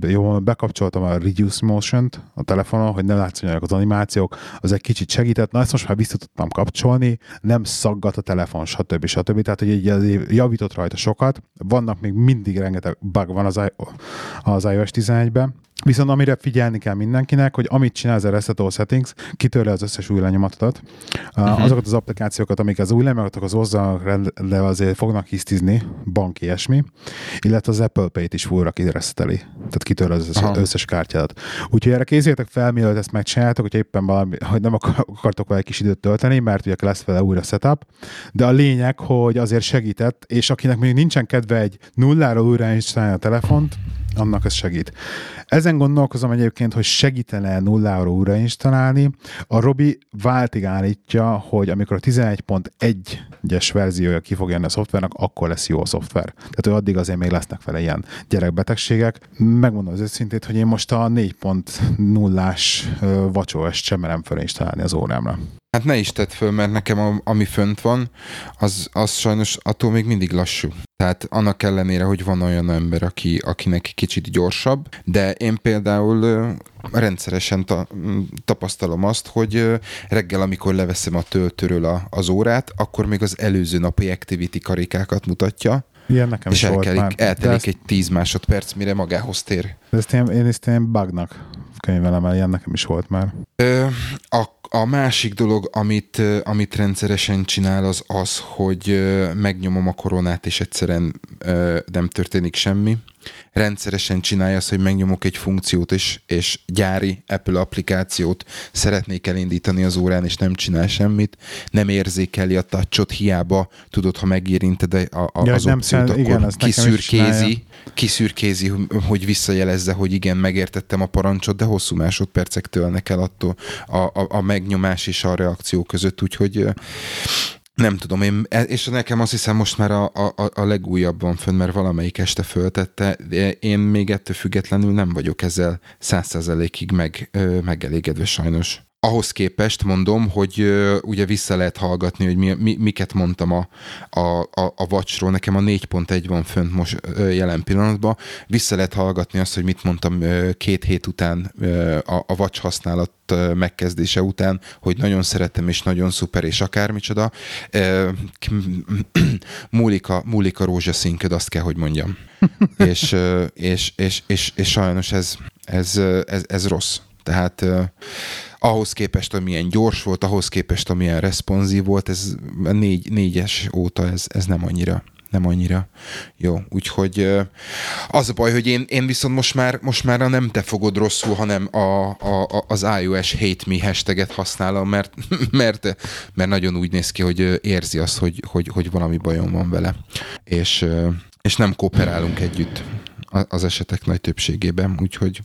jó, 0.00 0.40
bekapcsoltam 0.40 1.02
a 1.02 1.18
Reduce 1.18 1.66
Motion-t 1.66 2.20
a 2.34 2.42
telefonon, 2.42 2.92
hogy 2.92 3.04
ne 3.04 3.14
látszódjanak 3.14 3.62
az 3.62 3.72
animációk, 3.72 4.36
az 4.58 4.72
egy 4.72 4.80
kicsit 4.80 5.10
segített. 5.10 5.50
Na, 5.50 5.60
ezt 5.60 5.72
most 5.72 5.88
már 5.88 5.96
vissza 5.96 6.16
tudtam 6.16 6.48
kapcsolni, 6.48 7.18
nem 7.40 7.64
szaggat 7.64 8.16
a 8.16 8.20
telefon, 8.20 8.64
stb. 8.64 9.06
stb. 9.06 9.42
Tehát, 9.42 9.58
hogy 9.58 9.88
egy, 9.88 10.34
javított 10.34 10.74
rajta 10.74 10.96
sokat. 10.96 11.42
Vannak 11.58 12.00
még 12.00 12.12
mindig 12.12 12.58
rengeteg 12.58 12.96
bug 13.00 13.32
van 13.32 13.46
az, 13.46 13.60
az 14.42 14.64
iOS 14.64 14.90
11-ben, 14.92 15.54
Viszont 15.84 16.10
amire 16.10 16.36
figyelni 16.40 16.78
kell 16.78 16.94
mindenkinek, 16.94 17.54
hogy 17.54 17.66
amit 17.68 17.92
csinál 17.92 18.16
ez 18.16 18.24
a 18.24 18.30
Reset 18.30 18.60
All 18.60 18.70
Settings, 18.70 19.14
kitörle 19.32 19.72
az 19.72 19.82
összes 19.82 20.10
új 20.10 20.20
lenyomatodat. 20.20 20.82
Uh-huh. 21.36 21.62
Azokat 21.62 21.86
az 21.86 21.92
applikációkat, 21.92 22.60
amik 22.60 22.78
az 22.78 22.90
új 22.90 23.04
lenyomatokat 23.04 23.50
hozzanak, 23.50 24.20
de 24.48 24.60
azért 24.60 24.96
fognak 24.96 25.26
hisztizni, 25.26 25.82
bank 26.12 26.40
ilyesmi, 26.40 26.84
illetve 27.38 27.72
az 27.72 27.80
Apple 27.80 28.08
Pay-t 28.08 28.34
is 28.34 28.44
fullra 28.44 28.70
kireszeteli. 28.70 29.36
Tehát 29.56 29.82
kitörle 29.82 30.14
az 30.14 30.28
összes, 30.28 30.56
összes 30.56 30.84
kártyádat. 30.84 31.40
Úgyhogy 31.70 31.92
erre 31.92 32.04
készüljetek 32.04 32.46
fel, 32.46 32.72
mielőtt 32.72 32.96
ezt 32.96 33.12
megcsináljátok, 33.12 33.64
hogy 33.70 33.80
éppen 33.80 34.06
valami, 34.06 34.36
hogy 34.40 34.60
nem 34.60 34.74
akartok 35.06 35.48
vele 35.48 35.62
kis 35.62 35.80
időt 35.80 35.98
tölteni, 35.98 36.38
mert 36.38 36.66
ugye 36.66 36.74
lesz 36.78 37.04
vele 37.04 37.22
újra 37.22 37.42
setup. 37.42 37.86
De 38.32 38.46
a 38.46 38.50
lényeg, 38.50 38.98
hogy 38.98 39.38
azért 39.38 39.62
segített, 39.62 40.24
és 40.28 40.50
akinek 40.50 40.78
még 40.78 40.94
nincsen 40.94 41.26
kedve 41.26 41.60
egy 41.60 41.78
nulláról 41.94 42.46
újra 42.46 42.66
a 42.94 43.16
telefont, 43.16 43.76
annak 44.16 44.44
ez 44.44 44.52
segít. 44.52 44.92
Ezen 45.46 45.78
gondolkozom 45.78 46.30
egyébként, 46.30 46.74
hogy 46.74 46.84
segítene 46.84 47.60
nullára 47.60 48.10
újrainstalálni. 48.10 49.10
A 49.46 49.60
Robi 49.60 49.98
váltig 50.22 50.64
állítja, 50.64 51.30
hogy 51.30 51.68
amikor 51.68 51.96
a 51.96 52.00
11.1-es 52.00 53.70
verziója 53.72 54.20
ki 54.20 54.34
fog 54.34 54.50
jönni 54.50 54.64
a 54.64 54.68
szoftvernek, 54.68 55.10
akkor 55.14 55.48
lesz 55.48 55.68
jó 55.68 55.80
a 55.80 55.86
szoftver. 55.86 56.34
Tehát 56.36 56.66
ő 56.66 56.72
addig 56.72 56.96
azért 56.96 57.18
még 57.18 57.30
lesznek 57.30 57.64
vele 57.64 57.80
ilyen 57.80 58.04
gyerekbetegségek. 58.28 59.20
Megmondom 59.38 59.92
az 59.92 60.00
őszintét, 60.00 60.44
hogy 60.44 60.56
én 60.56 60.66
most 60.66 60.92
a 60.92 61.08
4.0-ás 61.08 62.88
WatchOS 63.34 63.76
sem 63.76 64.00
merem 64.00 64.22
felinstalálni 64.22 64.82
az 64.82 64.92
órámra. 64.92 65.38
Hát 65.74 65.84
ne 65.84 65.96
is 65.96 66.12
tedd 66.12 66.28
föl, 66.28 66.50
mert 66.50 66.72
nekem 66.72 66.98
a, 66.98 67.20
ami 67.24 67.44
fönt 67.44 67.80
van, 67.80 68.10
az, 68.58 68.88
az 68.92 69.10
sajnos 69.10 69.58
attól 69.62 69.90
még 69.90 70.04
mindig 70.04 70.32
lassú. 70.32 70.68
Tehát 71.04 71.26
annak 71.30 71.62
ellenére, 71.62 72.04
hogy 72.04 72.24
van 72.24 72.42
olyan 72.42 72.70
ember, 72.70 73.02
aki, 73.02 73.36
akinek 73.36 73.92
kicsit 73.94 74.30
gyorsabb, 74.30 74.88
de 75.04 75.32
én 75.32 75.58
például 75.62 76.46
rendszeresen 76.92 77.64
ta, 77.64 77.86
tapasztalom 78.44 79.04
azt, 79.04 79.26
hogy 79.26 79.80
reggel, 80.08 80.40
amikor 80.40 80.74
leveszem 80.74 81.16
a 81.16 81.22
töltőről 81.22 81.84
a, 81.84 82.06
az 82.10 82.28
órát, 82.28 82.72
akkor 82.76 83.06
még 83.06 83.22
az 83.22 83.38
előző 83.38 83.78
napi 83.78 84.10
activity 84.10 84.58
karikákat 84.58 85.26
mutatja, 85.26 85.84
Ilyen 86.06 86.28
nekem 86.28 86.52
és 86.52 86.62
is 86.62 86.64
elkelik, 86.64 87.00
volt 87.00 87.18
már. 87.18 87.28
eltelik 87.28 87.56
ezt... 87.56 87.66
egy 87.66 87.78
10 87.86 88.08
másodperc, 88.08 88.72
mire 88.72 88.94
magához 88.94 89.42
tér. 89.42 89.74
De 89.90 89.96
ezt 89.96 90.12
én, 90.12 90.26
én 90.26 90.46
ezt 90.46 90.66
én 90.66 90.92
bugnak 90.92 91.48
könyvelem 91.80 92.24
el, 92.24 92.34
ilyen 92.34 92.50
nekem 92.50 92.72
is 92.72 92.84
volt 92.84 93.08
már. 93.08 93.34
Ö, 93.56 93.86
a 94.28 94.44
a 94.74 94.84
másik 94.84 95.34
dolog, 95.34 95.68
amit, 95.72 96.22
amit 96.42 96.76
rendszeresen 96.76 97.44
csinál, 97.44 97.84
az 97.84 98.02
az, 98.06 98.38
hogy 98.38 99.02
megnyomom 99.34 99.88
a 99.88 99.92
koronát, 99.92 100.46
és 100.46 100.60
egyszerűen 100.60 101.20
nem 101.92 102.08
történik 102.08 102.54
semmi. 102.54 102.96
Rendszeresen 103.52 104.20
csinálja 104.20 104.56
azt, 104.56 104.68
hogy 104.68 104.80
megnyomok 104.80 105.24
egy 105.24 105.36
funkciót, 105.36 105.92
és, 105.92 106.20
és 106.26 106.58
gyári 106.66 107.22
Apple 107.26 107.60
applikációt 107.60 108.44
szeretnék 108.72 109.26
elindítani 109.26 109.84
az 109.84 109.96
órán, 109.96 110.24
és 110.24 110.36
nem 110.36 110.54
csinál 110.54 110.86
semmit, 110.86 111.36
nem 111.70 111.88
érzékeli 111.88 112.56
a 112.56 112.62
touchot, 112.62 113.10
hiába 113.10 113.68
tudod, 113.90 114.16
ha 114.16 114.26
megérinted 114.26 114.94
a, 114.94 115.22
a, 115.22 115.42
ja, 115.44 115.54
az 115.54 115.64
nem 115.64 115.76
opciót, 115.76 116.08
akkor 116.08 116.18
igen, 116.18 116.52
kiszürkézi, 116.56 117.64
kiszürkézi, 117.94 118.72
hogy 119.06 119.24
visszajelezze, 119.24 119.92
hogy 119.92 120.12
igen, 120.12 120.36
megértettem 120.36 121.00
a 121.00 121.06
parancsot, 121.06 121.56
de 121.56 121.64
hosszú 121.64 121.96
másodpercek 121.96 122.66
tölnek 122.66 123.08
el 123.08 123.18
attól 123.18 123.56
a, 123.86 123.96
a, 123.96 124.26
a 124.28 124.40
megnyomás 124.64 125.06
és 125.06 125.24
a 125.24 125.34
reakció 125.34 125.82
között, 125.82 126.22
úgyhogy 126.22 126.66
nem 127.74 127.96
tudom, 127.96 128.22
én, 128.22 128.46
e, 128.48 128.62
és 128.62 128.84
nekem 128.84 129.20
azt 129.20 129.30
hiszem 129.30 129.56
most 129.56 129.78
már 129.78 129.90
a, 129.90 130.04
a, 130.04 130.50
a 130.54 130.64
legújabb 130.64 131.20
van 131.20 131.36
fönn, 131.36 131.54
mert 131.54 131.72
valamelyik 131.72 132.18
este 132.18 132.42
föltette, 132.42 133.16
de 133.28 133.50
én 133.50 133.78
még 133.78 134.10
ettől 134.10 134.36
függetlenül 134.36 134.92
nem 134.92 135.08
vagyok 135.08 135.42
ezzel 135.42 135.80
százszerzelékig 135.98 136.92
meg, 136.92 137.30
megelégedve 137.64 138.24
sajnos 138.24 138.80
ahhoz 139.04 139.30
képest 139.30 139.84
mondom, 139.84 140.28
hogy 140.30 140.60
uh, 140.60 140.96
ugye 141.02 141.24
vissza 141.24 141.56
lehet 141.56 141.76
hallgatni, 141.76 142.24
hogy 142.24 142.36
mi, 142.36 142.52
mi, 142.52 142.76
miket 142.80 143.12
mondtam 143.12 143.52
a, 143.52 143.68
a, 144.10 144.40
a, 144.40 144.72
a 144.76 144.86
vacsról. 144.86 145.30
Nekem 145.30 145.56
a 145.56 145.60
4.1 145.60 146.24
van 146.26 146.42
fönt 146.42 146.72
most 146.72 147.00
uh, 147.06 147.34
jelen 147.34 147.62
pillanatban. 147.62 148.16
Vissza 148.46 148.76
lehet 148.76 148.94
hallgatni 148.94 149.38
azt, 149.38 149.54
hogy 149.54 149.64
mit 149.64 149.84
mondtam 149.84 150.20
uh, 150.20 150.50
két 150.50 150.84
hét 150.84 151.06
után 151.06 151.52
uh, 151.60 151.98
a, 152.04 152.24
a 152.26 152.34
vacs 152.34 152.58
használat 152.58 153.10
uh, 153.32 153.54
megkezdése 153.54 154.22
után, 154.22 154.60
hogy 154.80 154.96
nagyon 154.96 155.22
szeretem, 155.22 155.68
és 155.68 155.82
nagyon 155.82 156.10
szuper, 156.10 156.44
és 156.44 156.60
akármicsoda. 156.60 157.30
Uh, 157.74 158.08
múlik, 159.70 160.08
a, 160.08 160.22
múlik 160.26 160.60
a 160.60 160.64
rózsaszínköd, 160.64 161.32
azt 161.32 161.48
kell, 161.48 161.62
hogy 161.62 161.76
mondjam. 161.76 162.16
és, 162.76 163.12
uh, 163.12 163.46
és, 163.54 163.92
és, 163.96 164.22
és, 164.26 164.52
és 164.54 164.70
sajnos 164.70 165.12
ez, 165.12 165.36
ez, 165.64 165.96
ez, 166.26 166.42
ez 166.46 166.68
rossz. 166.68 166.98
Tehát 167.22 167.64
ahhoz 168.64 168.92
képest, 168.92 169.32
hogy 169.32 169.42
milyen 169.42 169.68
gyors 169.68 170.02
volt, 170.02 170.24
ahhoz 170.24 170.48
képest, 170.48 170.90
amilyen 170.90 171.20
responsív 171.20 171.84
volt, 171.84 172.08
ez 172.08 172.34
a 172.64 172.72
négy, 172.72 173.12
négyes 173.12 173.68
óta 173.74 174.08
ez, 174.08 174.24
ez 174.28 174.46
nem 174.46 174.64
annyira 174.64 175.02
nem 175.30 175.46
annyira 175.46 175.88
jó. 176.36 176.60
Úgyhogy 176.68 177.38
az 178.08 178.28
a 178.28 178.32
baj, 178.32 178.52
hogy 178.52 178.66
én, 178.66 178.84
én 178.88 179.06
viszont 179.06 179.34
most 179.34 179.54
már, 179.54 179.78
most 179.82 180.04
már 180.04 180.18
nem 180.18 180.50
te 180.50 180.62
fogod 180.62 180.96
rosszul, 180.96 181.34
hanem 181.34 181.68
a, 181.70 182.08
a, 182.08 182.64
az 182.68 182.86
iOS 183.00 183.34
hate 183.34 183.64
me 183.66 183.80
hashtaget 183.82 184.32
használom, 184.32 184.88
mert, 184.88 185.12
mert, 185.50 185.96
mert 186.34 186.50
nagyon 186.50 186.76
úgy 186.76 186.92
néz 186.92 187.10
ki, 187.10 187.22
hogy 187.22 187.58
érzi 187.62 187.98
azt, 187.98 188.18
hogy, 188.18 188.42
hogy, 188.46 188.68
hogy 188.68 188.90
valami 188.90 189.16
bajom 189.16 189.50
van 189.52 189.70
vele. 189.70 189.94
És, 190.44 190.86
és 191.42 191.56
nem 191.56 191.74
kooperálunk 191.76 192.40
együtt 192.40 192.82
az 193.48 193.64
esetek 193.64 194.06
nagy 194.06 194.20
többségében, 194.20 194.98
úgyhogy 195.02 195.40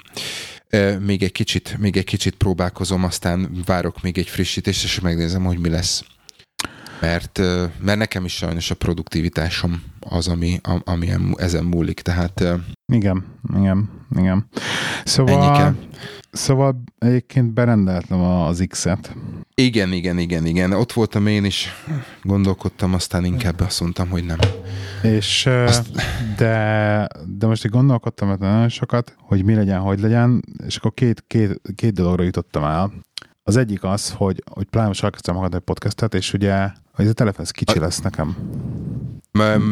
még 0.99 1.23
egy 1.23 1.31
kicsit, 1.31 1.77
még 1.77 1.97
egy 1.97 2.03
kicsit 2.03 2.35
próbálkozom, 2.35 3.03
aztán 3.03 3.63
várok 3.65 4.01
még 4.01 4.17
egy 4.17 4.29
frissítést, 4.29 4.83
és 4.83 4.99
megnézem, 4.99 5.43
hogy 5.43 5.59
mi 5.59 5.69
lesz. 5.69 6.03
Mert, 7.01 7.37
mert 7.81 7.97
nekem 7.97 8.25
is 8.25 8.33
sajnos 8.33 8.71
a 8.71 8.75
produktivitásom 8.75 9.83
az, 9.99 10.27
ami, 10.27 10.59
ami 10.83 11.09
ezen 11.35 11.63
múlik, 11.63 12.01
tehát... 12.01 12.43
Igen, 12.93 13.25
igen, 13.57 13.89
igen. 14.17 14.47
Szóval, 15.03 15.75
szóval 16.31 16.83
egyébként 16.97 17.53
berendeltem 17.53 18.21
az 18.21 18.65
X-et. 18.67 19.15
Igen, 19.53 19.91
igen, 19.91 20.17
igen, 20.17 20.45
igen. 20.45 20.71
Ott 20.71 20.93
voltam 20.93 21.27
én 21.27 21.45
is, 21.45 21.69
gondolkodtam, 22.23 22.93
aztán 22.93 23.25
inkább 23.25 23.59
azt 23.59 23.81
mondtam, 23.81 24.09
hogy 24.09 24.25
nem. 24.25 24.37
És, 25.03 25.45
Azt... 25.45 25.89
de, 26.37 27.07
de 27.37 27.47
most 27.47 27.65
így 27.65 27.71
gondolkodtam 27.71 28.35
nagyon 28.39 28.69
sokat, 28.69 29.15
hogy 29.17 29.43
mi 29.43 29.55
legyen, 29.55 29.79
hogy 29.79 29.99
legyen, 29.99 30.43
és 30.65 30.75
akkor 30.75 30.93
két, 30.93 31.23
két, 31.27 31.61
két 31.75 31.93
dologra 31.93 32.23
jutottam 32.23 32.63
el. 32.63 32.91
Az 33.43 33.55
egyik 33.55 33.83
az, 33.83 34.11
hogy, 34.11 34.43
hogy 34.51 34.65
pláne 34.65 34.87
most 34.87 35.03
elkezdtem 35.03 35.33
hallgatni 35.33 35.57
egy 35.57 35.63
podcastet, 35.63 36.13
és 36.13 36.33
ugye, 36.33 36.69
hogy 36.99 37.07
ez 37.07 37.13
a 37.13 37.15
telefon 37.15 37.45
ez 37.45 37.51
kicsi 37.51 37.79
lesz 37.79 37.99
nekem. 37.99 38.35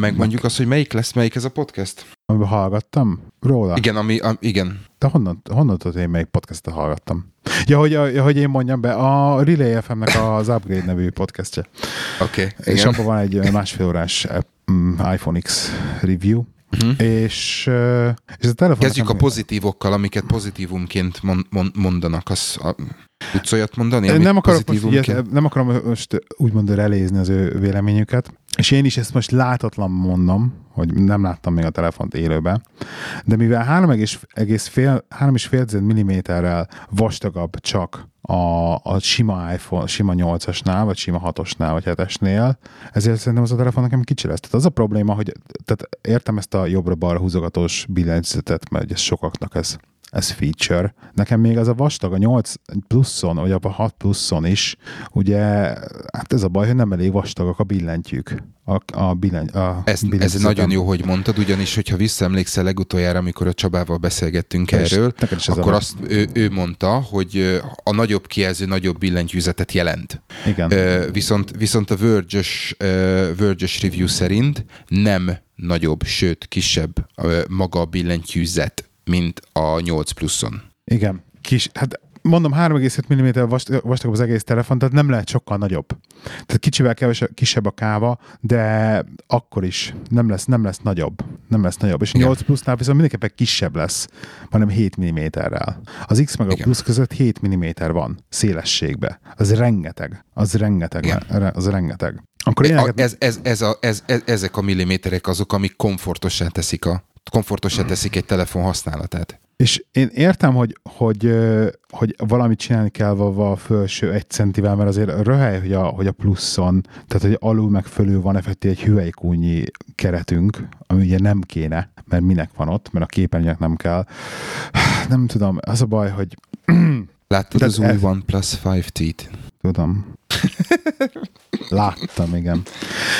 Megmondjuk 0.00 0.44
azt, 0.44 0.56
hogy 0.56 0.66
melyik 0.66 0.92
lesz, 0.92 1.12
melyik 1.12 1.34
ez 1.34 1.44
a 1.44 1.50
podcast? 1.50 2.06
Amiben 2.26 2.48
hallgattam? 2.48 3.22
Róla? 3.40 3.76
Igen, 3.76 3.96
ami, 3.96 4.18
a, 4.18 4.36
igen. 4.40 4.80
De 4.98 5.06
honnan, 5.06 5.42
honnan 5.50 5.78
tudod, 5.78 5.96
én 5.96 6.08
melyik 6.08 6.26
podcastet 6.26 6.74
hallgattam? 6.74 7.32
Ja, 7.66 7.78
hogy, 7.78 7.90
ja, 7.90 8.22
hogy 8.22 8.36
én 8.36 8.48
mondjam 8.48 8.80
be, 8.80 8.92
a 8.92 9.42
Relay 9.42 9.80
FM-nek 9.80 10.20
az 10.20 10.48
Upgrade 10.48 10.84
nevű 10.84 11.10
podcastje. 11.10 11.64
Oké. 12.20 12.48
Okay, 12.60 12.74
és 12.74 12.84
abban 12.84 13.04
van 13.04 13.18
egy 13.18 13.52
másfél 13.52 13.86
órás 13.86 14.26
iPhone 15.12 15.40
X 15.40 15.70
review, 16.00 16.42
Uh-huh. 16.82 17.00
És, 17.00 17.70
és 18.38 18.48
a 18.48 18.52
telefon... 18.52 18.78
Kezdjük 18.78 19.08
a 19.10 19.14
pozitívokkal, 19.14 19.92
amiket 19.92 20.24
pozitívumként 20.24 21.20
mondanak. 21.74 22.30
Az, 22.30 22.58
a, 22.60 22.74
tudsz 23.32 23.52
olyat 23.52 23.76
mondani? 23.76 24.08
Nem 24.08 24.36
akarok, 24.36 24.66
most, 24.66 24.84
ilyet, 24.84 25.30
nem 25.30 25.44
akarom 25.44 25.76
most 25.84 26.18
úgymond 26.36 26.74
relézni 26.74 27.18
az 27.18 27.28
ő 27.28 27.58
véleményüket, 27.58 28.32
és 28.56 28.70
én 28.70 28.84
is 28.84 28.96
ezt 28.96 29.14
most 29.14 29.30
látatlan 29.30 29.90
mondom, 29.90 30.54
hogy 30.72 30.94
nem 30.94 31.22
láttam 31.22 31.54
még 31.54 31.64
a 31.64 31.70
telefont 31.70 32.14
élőben, 32.14 32.62
de 33.24 33.36
mivel 33.36 33.84
3,5 33.84 35.82
mm-rel 35.82 36.68
vastagabb 36.90 37.60
csak 37.60 38.08
a, 38.20 38.74
a 38.74 38.98
sima 38.98 39.52
iPhone, 39.52 39.86
sima 39.86 40.12
8-asnál, 40.16 40.82
vagy 40.84 40.96
sima 40.96 41.20
6-osnál, 41.24 41.70
vagy 41.72 41.84
7-esnél, 41.86 42.54
ezért 42.92 43.18
szerintem 43.18 43.42
az 43.42 43.52
a 43.52 43.56
telefon 43.56 43.82
nekem 43.82 44.02
kicsi 44.02 44.26
lesz. 44.26 44.40
Tehát 44.40 44.54
az 44.54 44.64
a 44.64 44.68
probléma, 44.68 45.14
hogy 45.14 45.32
tehát 45.64 45.88
értem 46.00 46.38
ezt 46.38 46.54
a 46.54 46.66
jobbra-balra 46.66 47.18
húzogatós 47.18 47.86
billentyűzetet, 47.88 48.70
mert 48.70 48.92
ez 48.92 49.00
sokaknak 49.00 49.54
ez 49.54 49.76
ez 50.10 50.30
feature. 50.30 50.94
Nekem 51.14 51.40
még 51.40 51.58
az 51.58 51.68
a 51.68 51.74
vastag, 51.74 52.12
a 52.12 52.16
8 52.16 52.52
pluszon, 52.86 53.36
vagy 53.36 53.50
a 53.50 53.68
6 53.68 53.94
pluszon 53.98 54.46
is, 54.46 54.76
ugye, 55.12 55.38
hát 56.12 56.32
ez 56.32 56.42
a 56.42 56.48
baj, 56.48 56.66
hogy 56.66 56.76
nem 56.76 56.92
elég 56.92 57.12
vastagak 57.12 57.58
a 57.58 57.64
billentyűk. 57.64 58.42
A, 58.64 59.00
a 59.00 59.14
billen, 59.14 59.46
a 59.46 59.82
ez, 59.84 60.02
ez 60.18 60.34
nagyon 60.34 60.70
jó, 60.70 60.86
hogy 60.86 61.04
mondtad, 61.04 61.38
ugyanis, 61.38 61.74
hogyha 61.74 61.96
visszaemlékszel 61.96 62.64
legutoljára, 62.64 63.18
amikor 63.18 63.46
a 63.46 63.52
Csabával 63.52 63.96
beszélgettünk 63.96 64.72
és 64.72 64.92
erről, 64.92 65.12
akkor 65.46 65.72
azt 65.72 65.94
ő, 66.08 66.28
ő 66.32 66.50
mondta, 66.50 66.90
hogy 66.90 67.60
a 67.82 67.94
nagyobb 67.94 68.26
kijelző 68.26 68.66
nagyobb 68.66 68.98
billentyűzetet 68.98 69.72
jelent. 69.72 70.22
Igen. 70.46 70.72
viszont, 71.12 71.50
viszont 71.56 71.90
a 71.90 71.96
Verge-ös, 71.96 72.74
Verge 73.36 73.66
review 73.82 74.06
szerint 74.06 74.64
nem 74.88 75.38
nagyobb, 75.54 76.02
sőt 76.04 76.46
kisebb 76.48 77.08
maga 77.48 77.80
a 77.80 77.84
billentyűzet 77.84 78.87
mint 79.08 79.42
a 79.52 79.80
8 79.80 80.10
pluszon. 80.10 80.62
Igen. 80.84 81.22
Kis, 81.40 81.70
hát 81.74 82.00
mondom, 82.22 82.52
3,5 82.54 83.14
mm 83.14 83.48
vastagabb 83.82 84.12
az 84.12 84.20
egész 84.20 84.44
telefon, 84.44 84.78
tehát 84.78 84.94
nem 84.94 85.10
lehet 85.10 85.28
sokkal 85.28 85.56
nagyobb. 85.56 85.86
Tehát 86.22 86.58
kicsivel 86.58 86.94
kevesebb, 86.94 87.34
kisebb 87.34 87.66
a 87.66 87.70
káva, 87.70 88.18
de 88.40 89.04
akkor 89.26 89.64
is 89.64 89.94
nem 90.10 90.28
lesz, 90.30 90.44
nem 90.44 90.64
lesz 90.64 90.78
nagyobb. 90.82 91.24
Nem 91.48 91.62
lesz 91.62 91.76
nagyobb. 91.76 92.02
És 92.02 92.14
a 92.14 92.18
8 92.18 92.40
plusznál 92.40 92.76
viszont 92.76 92.98
mindenképpen 92.98 93.36
kisebb 93.36 93.76
lesz, 93.76 94.08
hanem 94.50 94.68
7 94.68 95.00
mm-rel. 95.00 95.80
Az 96.06 96.22
X 96.24 96.36
meg 96.36 96.48
a 96.48 96.52
Igen. 96.52 96.64
plusz 96.64 96.82
között 96.82 97.12
7 97.12 97.48
mm 97.48 97.64
van 97.92 98.24
szélességbe. 98.28 99.20
Az 99.36 99.54
rengeteg. 99.54 100.24
Az 100.34 100.54
rengeteg. 100.54 101.04
Igen. 101.04 101.52
Az 101.54 101.68
rengeteg. 101.68 102.22
Akkor 102.44 102.70
e, 102.70 102.92
ez, 102.96 103.16
ez, 103.18 103.40
ez 103.42 103.60
a, 103.60 103.78
ez, 103.80 104.02
ez, 104.06 104.22
ezek 104.24 104.56
a 104.56 104.60
milliméterek 104.60 105.26
azok, 105.26 105.52
amik 105.52 105.76
komfortosan 105.76 106.48
teszik 106.52 106.84
a 106.84 107.07
komfortosan 107.28 107.86
teszik 107.86 108.16
egy 108.16 108.24
telefon 108.24 108.62
használatát. 108.62 109.40
És 109.56 109.84
én 109.92 110.10
értem, 110.14 110.54
hogy, 110.54 110.78
hogy, 110.82 111.34
hogy 111.88 112.14
valamit 112.18 112.58
csinálni 112.58 112.90
kell 112.90 113.18
a 113.18 113.56
felső 113.56 114.12
egy 114.12 114.30
centivel, 114.30 114.74
mert 114.76 114.88
azért 114.88 115.26
röhely, 115.26 115.60
hogy 115.60 115.72
a, 115.72 115.82
hogy 115.82 116.06
a 116.06 116.12
pluszon, 116.12 116.86
tehát 117.06 117.22
hogy 117.22 117.36
alul 117.40 117.70
meg 117.70 117.84
fölül 117.84 118.20
van 118.20 118.36
effektív 118.36 118.70
egy 118.70 118.80
hüvelykúnyi 118.80 119.64
keretünk, 119.94 120.68
ami 120.86 121.02
ugye 121.02 121.18
nem 121.18 121.40
kéne, 121.40 121.90
mert 122.04 122.22
minek 122.22 122.50
van 122.56 122.68
ott, 122.68 122.92
mert 122.92 123.04
a 123.04 123.08
képernyőnek 123.08 123.58
nem 123.58 123.76
kell. 123.76 124.06
Nem 125.08 125.26
tudom, 125.26 125.58
az 125.60 125.82
a 125.82 125.86
baj, 125.86 126.10
hogy... 126.10 126.34
Láttad 127.28 127.62
az 127.62 127.78
új. 127.78 127.96
OnePlus 128.00 128.58
5T-t? 128.64 129.20
Tudom. 129.60 130.14
Láttam, 131.68 132.34
igen. 132.34 132.62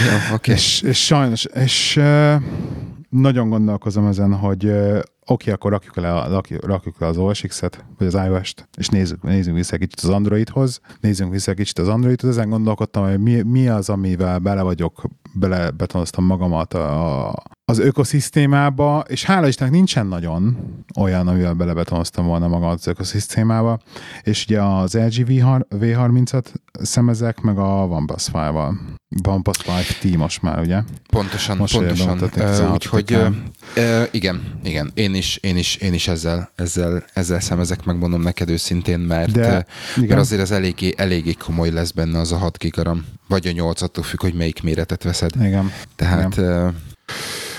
Ja, 0.07 0.35
okay. 0.35 0.55
és, 0.55 0.83
és 0.83 1.05
sajnos, 1.05 1.45
és 1.45 2.01
nagyon 3.09 3.49
gondolkozom 3.49 4.07
ezen, 4.07 4.35
hogy 4.35 4.69
oké, 4.69 5.01
okay, 5.25 5.53
akkor 5.53 5.71
rakjuk 5.71 5.97
le, 5.97 6.27
rakjuk, 6.29 6.67
rakjuk 6.67 6.99
le 6.99 7.07
az 7.07 7.17
OS 7.17 7.41
X-et, 7.41 7.85
vagy 7.99 8.07
az 8.07 8.15
iOS-t, 8.15 8.69
és 8.77 8.89
nézzük, 8.89 9.23
nézzünk 9.23 9.57
vissza 9.57 9.77
kicsit 9.77 10.01
az 10.01 10.09
Androidhoz, 10.09 10.81
nézzünk 11.01 11.33
vissza 11.33 11.55
kicsit 11.55 11.79
az 11.79 11.89
Androidhoz, 11.89 12.31
ezen 12.31 12.49
gondolkodtam, 12.49 13.05
hogy 13.05 13.21
mi, 13.21 13.43
mi 13.43 13.69
az, 13.69 13.89
amivel 13.89 14.39
bele 14.39 14.63
vagyok, 14.63 15.03
bele 15.35 15.71
betonoztam 15.71 16.25
magamat 16.25 16.75
a, 16.75 17.29
az 17.69 17.79
ökoszisztémába, 17.79 19.05
és 19.09 19.25
hála 19.25 19.49
Istennek 19.49 19.75
nincsen 19.75 20.07
nagyon 20.07 20.57
olyan, 20.97 21.29
amivel 21.29 21.55
belebetonoztam 21.55 22.27
volna 22.27 22.49
magam 22.49 22.69
az 22.69 22.87
ökoszisztémába, 22.87 23.79
és 24.23 24.45
ugye 24.45 24.63
az 24.63 24.95
LG 24.95 25.27
V30-at 25.71 26.45
szemezek, 26.73 27.41
meg 27.41 27.59
a 27.59 27.87
OnePlus 27.87 28.29
5-val. 28.33 28.73
OnePlus 29.29 29.57
5T 29.67 30.17
most 30.17 30.43
már, 30.43 30.61
ugye? 30.61 30.83
Pontosan, 31.11 31.57
most 31.57 31.75
pontosan. 31.75 32.19
Uh, 32.37 32.73
úgyhogy 32.73 33.13
uh, 33.13 33.27
uh, 33.77 34.03
igen, 34.11 34.59
igen, 34.65 34.91
én 34.95 35.15
is, 35.15 35.37
én 35.37 35.57
is, 35.57 35.77
én 35.77 35.93
is 35.93 36.09
ezzel, 36.09 36.51
ezzel, 36.57 37.05
ezzel 37.13 37.41
szemezek, 37.41 37.85
megmondom 37.85 38.21
neked 38.21 38.51
őszintén, 38.51 38.99
mert, 38.99 39.31
De, 39.31 39.67
mert 39.97 40.21
azért 40.21 40.41
ez 40.41 40.51
eléggé, 40.51 40.95
eléggé 40.97 41.33
komoly 41.33 41.71
lesz 41.71 41.91
benne 41.91 42.19
az 42.19 42.33
a 42.33 42.37
6 42.37 42.59
gigaram, 42.59 43.05
vagy 43.29 43.47
a 43.47 43.53
8, 43.53 43.83
attól 43.83 44.05
függ, 44.05 44.21
hogy 44.21 44.35
melyik 44.35 44.63
méretet 44.63 45.03
veszed. 45.03 45.31
Igen. 45.41 45.73
Tehát 45.97 46.37
igen. 46.37 46.67
Uh, 46.67 46.75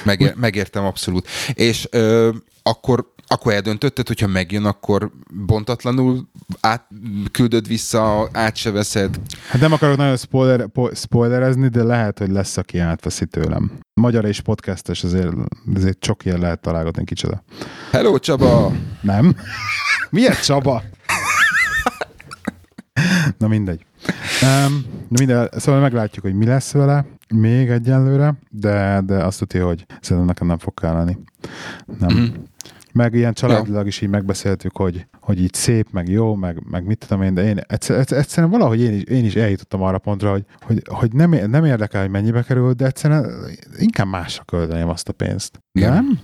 Megér, 0.04 0.34
megértem 0.36 0.86
abszolút. 0.86 1.28
És 1.54 1.88
ö, 1.92 2.30
akkor 2.64 3.14
akkor 3.32 3.54
eldöntötted, 3.54 4.08
hogyha 4.08 4.28
megjön, 4.28 4.66
akkor 4.66 5.12
bontatlanul 5.46 6.30
át, 6.60 6.88
küldöd 7.32 7.68
vissza, 7.68 8.30
át 8.32 8.56
se 8.56 8.72
veszed. 8.72 9.20
Hát 9.48 9.62
nem 9.62 9.72
akarok 9.72 9.98
nagyon 9.98 10.18
spoiler, 10.18 10.68
po, 10.68 10.96
spoilerezni, 10.96 11.68
de 11.68 11.84
lehet, 11.84 12.20
hogy 12.20 12.30
lesz, 12.30 12.58
aki 12.58 12.80
átveszi 12.80 13.26
tőlem. 13.26 13.72
Magyar 13.94 14.26
és 14.26 14.42
podcastes, 14.42 15.04
azért, 15.04 15.34
azért 15.76 16.00
csak 16.00 16.26
ilyen 16.26 16.40
lehet 16.40 16.62
találgatni 16.62 17.04
kicsoda. 17.04 17.44
Hello, 17.92 18.20
Csaba! 18.20 18.72
Nem? 19.02 19.36
Milyen 20.10 20.36
Csaba? 20.44 20.84
Na 23.38 23.48
mindegy. 23.48 23.86
Um, 24.42 24.86
minden, 25.08 25.50
szóval 25.58 25.82
meglátjuk, 25.82 26.26
hogy 26.26 26.34
mi 26.34 26.46
lesz 26.46 26.72
vele 26.72 27.06
még 27.36 27.70
egyenlőre, 27.70 28.34
de, 28.50 29.02
de 29.06 29.24
azt 29.24 29.40
tudja, 29.40 29.66
hogy 29.66 29.86
szerintem 30.02 30.26
nekem 30.26 30.48
nem 30.48 30.58
fog 30.58 30.74
kelleni. 30.74 31.20
Nem. 32.00 32.14
Mm-hmm. 32.14 32.34
Meg 32.94 33.14
ilyen 33.14 33.34
családilag 33.34 33.88
is 33.88 34.02
így 34.02 34.10
megbeszéltük, 34.10 34.78
hogy, 34.78 35.08
hogy 35.20 35.42
így 35.42 35.54
szép, 35.54 35.88
meg 35.92 36.10
jó, 36.10 36.36
meg, 36.36 36.64
meg 36.70 36.86
mit 36.86 37.06
tudom 37.08 37.24
én, 37.24 37.34
de 37.34 37.44
én 37.44 37.58
egyszer, 37.68 38.06
egyszerűen 38.10 38.52
valahogy 38.52 38.82
én 38.82 38.94
is, 38.94 39.04
én 39.04 39.26
is 39.26 39.36
eljutottam 39.36 39.82
arra 39.82 39.98
pontra, 39.98 40.32
hogy, 40.32 40.46
hogy, 40.62 40.82
hogy 40.86 41.14
nem, 41.14 41.30
nem 41.30 41.66
érdekel, 41.66 42.02
hogy 42.02 42.10
mennyibe 42.10 42.44
kerül, 42.44 42.74
de 42.74 42.86
egyszerűen 42.86 43.32
inkább 43.78 44.08
másra 44.08 44.44
költeném 44.44 44.90
azt 44.90 45.10
a 45.10 45.14
pénzt. 45.14 45.62
Igen. 45.72 45.94
Nem? 45.94 46.20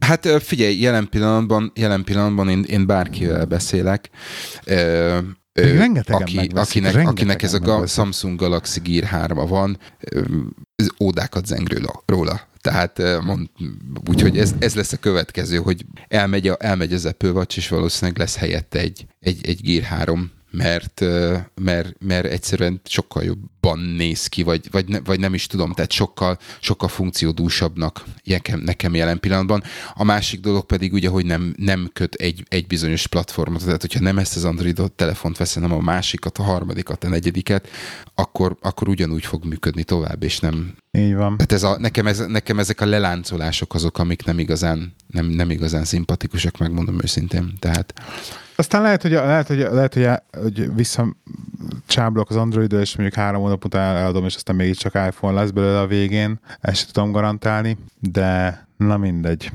Hát 0.00 0.26
figyelj, 0.26 0.80
jelen 0.80 1.08
pillanatban, 1.08 1.72
jelen 1.74 2.04
pillanatban 2.04 2.48
én, 2.48 2.62
én 2.62 2.86
bárkivel 2.86 3.44
beszélek, 3.44 4.10
Rengetegen 5.52 6.22
aki, 6.22 6.50
akinek, 6.54 7.06
akinek 7.06 7.42
ez 7.42 7.54
a 7.54 7.58
ga, 7.58 7.86
Samsung 7.86 8.38
Galaxy 8.38 8.80
Gear 8.80 9.04
3 9.04 9.46
van, 9.46 9.78
ódákat 11.00 11.46
zeng 11.46 11.90
róla. 12.06 12.48
Tehát 12.60 13.02
mond, 13.22 13.48
úgyhogy 14.08 14.38
ez, 14.38 14.54
ez 14.58 14.74
lesz 14.74 14.92
a 14.92 14.96
következő, 14.96 15.56
hogy 15.56 15.84
elmegy, 16.08 16.48
a, 16.48 16.56
elmegy 16.58 16.92
az 16.92 17.06
Apple 17.06 17.30
Watch, 17.30 17.56
és 17.56 17.68
valószínűleg 17.68 18.18
lesz 18.18 18.36
helyette 18.36 18.78
egy, 18.78 19.06
egy, 19.18 19.46
egy 19.46 19.60
Gear 19.62 19.82
3 19.82 20.30
mert, 20.50 21.04
mert, 21.54 21.94
mert 22.00 22.24
egyszerűen 22.24 22.80
sokkal 22.84 23.22
jobban 23.22 23.78
néz 23.78 24.26
ki, 24.26 24.42
vagy, 24.42 24.68
vagy, 24.70 24.88
ne, 24.88 25.00
vagy 25.00 25.20
nem 25.20 25.34
is 25.34 25.46
tudom, 25.46 25.72
tehát 25.72 25.92
sokkal, 25.92 26.38
sokkal 26.60 26.88
funkciódúsabbnak 26.88 28.04
nekem, 28.24 28.60
nekem 28.60 28.94
jelen 28.94 29.20
pillanatban. 29.20 29.62
A 29.94 30.04
másik 30.04 30.40
dolog 30.40 30.66
pedig 30.66 30.92
ugye, 30.92 31.08
hogy 31.08 31.26
nem, 31.26 31.54
nem 31.56 31.90
köt 31.92 32.14
egy, 32.14 32.44
egy 32.48 32.66
bizonyos 32.66 33.06
platformot, 33.06 33.64
tehát 33.64 33.80
hogyha 33.80 34.00
nem 34.00 34.18
ezt 34.18 34.36
az 34.36 34.44
Android 34.44 34.82
telefont 34.96 35.36
veszem, 35.36 35.62
hanem 35.62 35.78
a 35.78 35.82
másikat, 35.82 36.38
a 36.38 36.42
harmadikat, 36.42 37.04
a 37.04 37.08
negyediket, 37.08 37.68
akkor, 38.14 38.56
akkor 38.60 38.88
ugyanúgy 38.88 39.24
fog 39.24 39.44
működni 39.44 39.84
tovább, 39.84 40.22
és 40.22 40.38
nem... 40.38 40.74
Így 40.98 41.14
van. 41.14 41.36
Tehát 41.36 41.52
ez 41.52 41.62
a, 41.62 41.78
nekem, 41.78 42.06
ez, 42.06 42.18
nekem 42.18 42.58
ezek 42.58 42.80
a 42.80 42.86
leláncolások 42.86 43.74
azok, 43.74 43.98
amik 43.98 44.24
nem 44.24 44.38
igazán, 44.38 44.94
nem, 45.06 45.26
nem 45.26 45.50
igazán 45.50 45.84
szimpatikusak, 45.84 46.58
megmondom 46.58 47.02
őszintén. 47.02 47.52
Tehát 47.58 47.92
aztán 48.60 48.82
lehet, 48.82 49.02
hogy, 49.02 49.10
lehet, 49.10 49.46
hogy, 49.46 49.58
lehet, 49.58 49.94
hogy, 49.94 50.08
hogy 50.42 50.74
visszacsáblok 50.74 52.30
az 52.30 52.36
android 52.36 52.72
és 52.72 52.96
mondjuk 52.96 53.18
három 53.18 53.42
hónap 53.42 53.64
után 53.64 53.96
eladom, 53.96 54.24
és 54.24 54.34
aztán 54.34 54.56
még 54.56 54.76
csak 54.76 54.94
iPhone 54.94 55.40
lesz 55.40 55.50
belőle 55.50 55.80
a 55.80 55.86
végén. 55.86 56.40
Ezt 56.60 56.92
tudom 56.92 57.12
garantálni, 57.12 57.78
de 57.98 58.66
na 58.76 58.96
mindegy. 58.96 59.50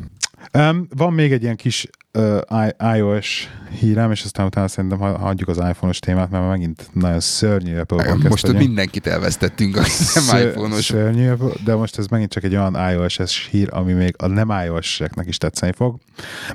Um, 0.53 0.87
van 0.95 1.13
még 1.13 1.31
egy 1.31 1.43
ilyen 1.43 1.55
kis 1.55 1.89
uh, 2.15 2.97
iOS 2.97 3.49
hírem, 3.79 4.11
és 4.11 4.23
aztán 4.23 4.45
utána 4.45 4.67
szerintem 4.67 4.99
hagyjuk 4.99 5.49
az 5.49 5.57
iPhone-os 5.57 5.99
témát, 5.99 6.29
mert 6.29 6.47
megint 6.47 6.89
nagyon 6.93 7.19
szörnyű 7.19 7.77
apple 7.77 8.15
Most 8.29 8.47
ott 8.47 8.57
mindenkit 8.57 9.07
elvesztettünk 9.07 9.77
a 9.77 9.81
nem 10.13 10.47
iPhone-os. 10.47 10.85
Szörnyű, 10.85 11.31
de 11.63 11.75
most 11.75 11.97
ez 11.97 12.07
megint 12.07 12.31
csak 12.31 12.43
egy 12.43 12.55
olyan 12.55 12.91
iOS-es 12.91 13.47
hír, 13.51 13.69
ami 13.71 13.93
még 13.93 14.13
a 14.17 14.27
nem 14.27 14.53
iOS-eknek 14.65 15.27
is 15.27 15.37
tetszeni 15.37 15.71
fog, 15.71 15.97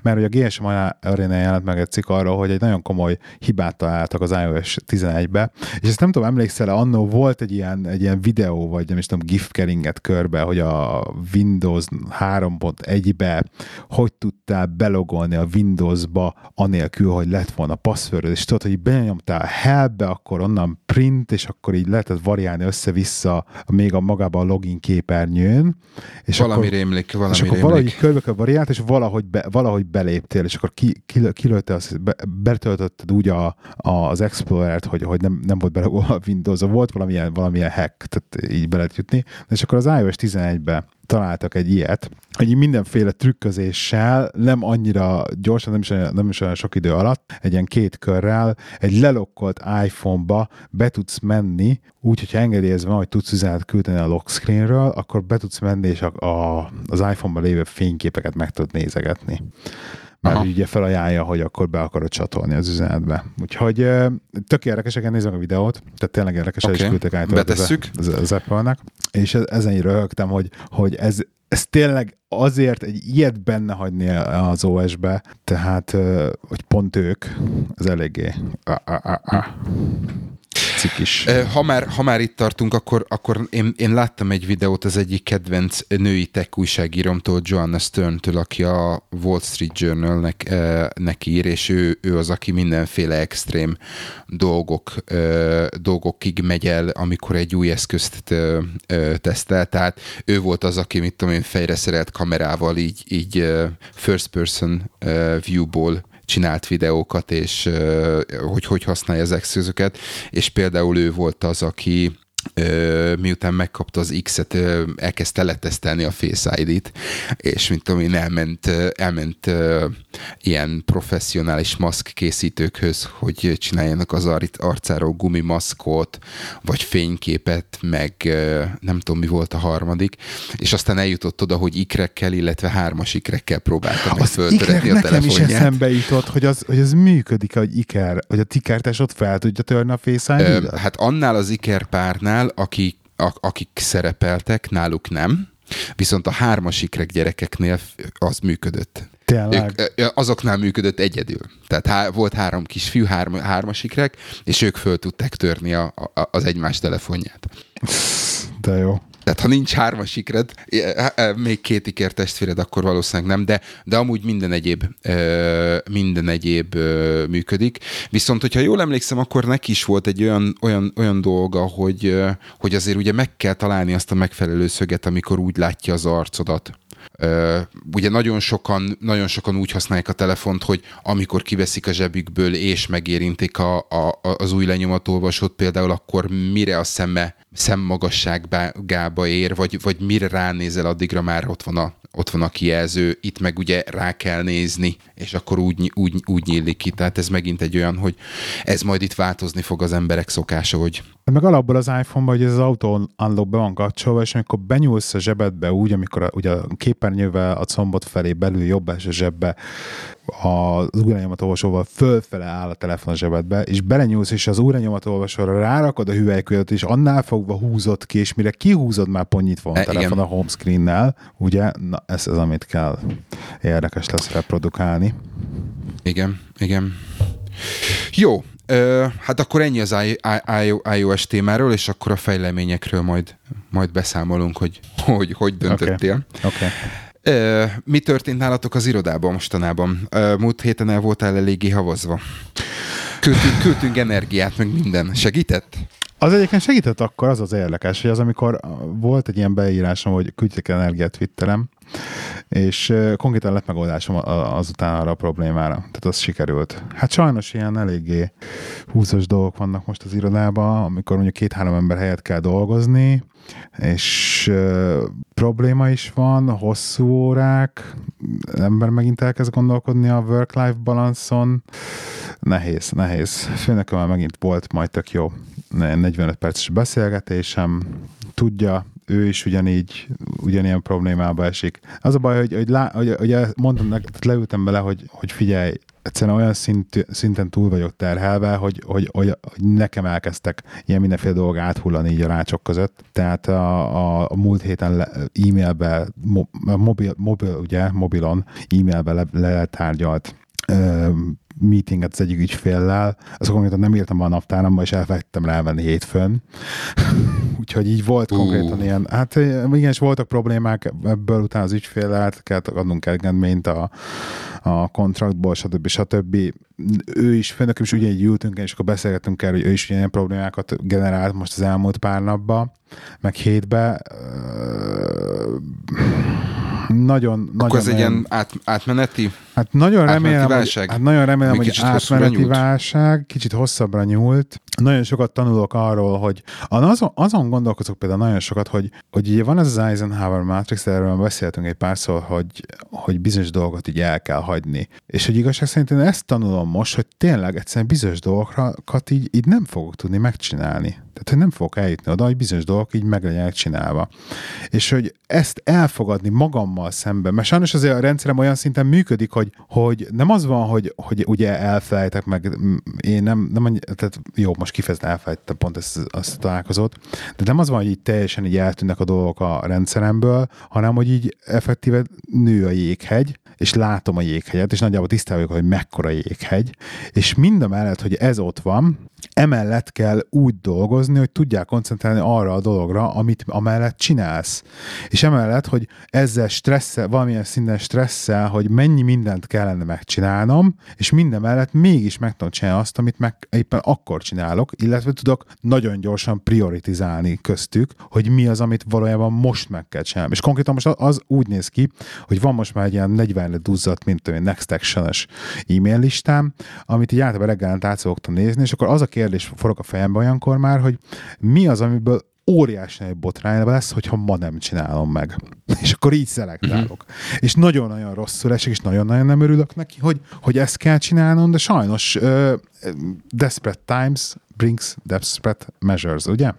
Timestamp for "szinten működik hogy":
358.54-359.52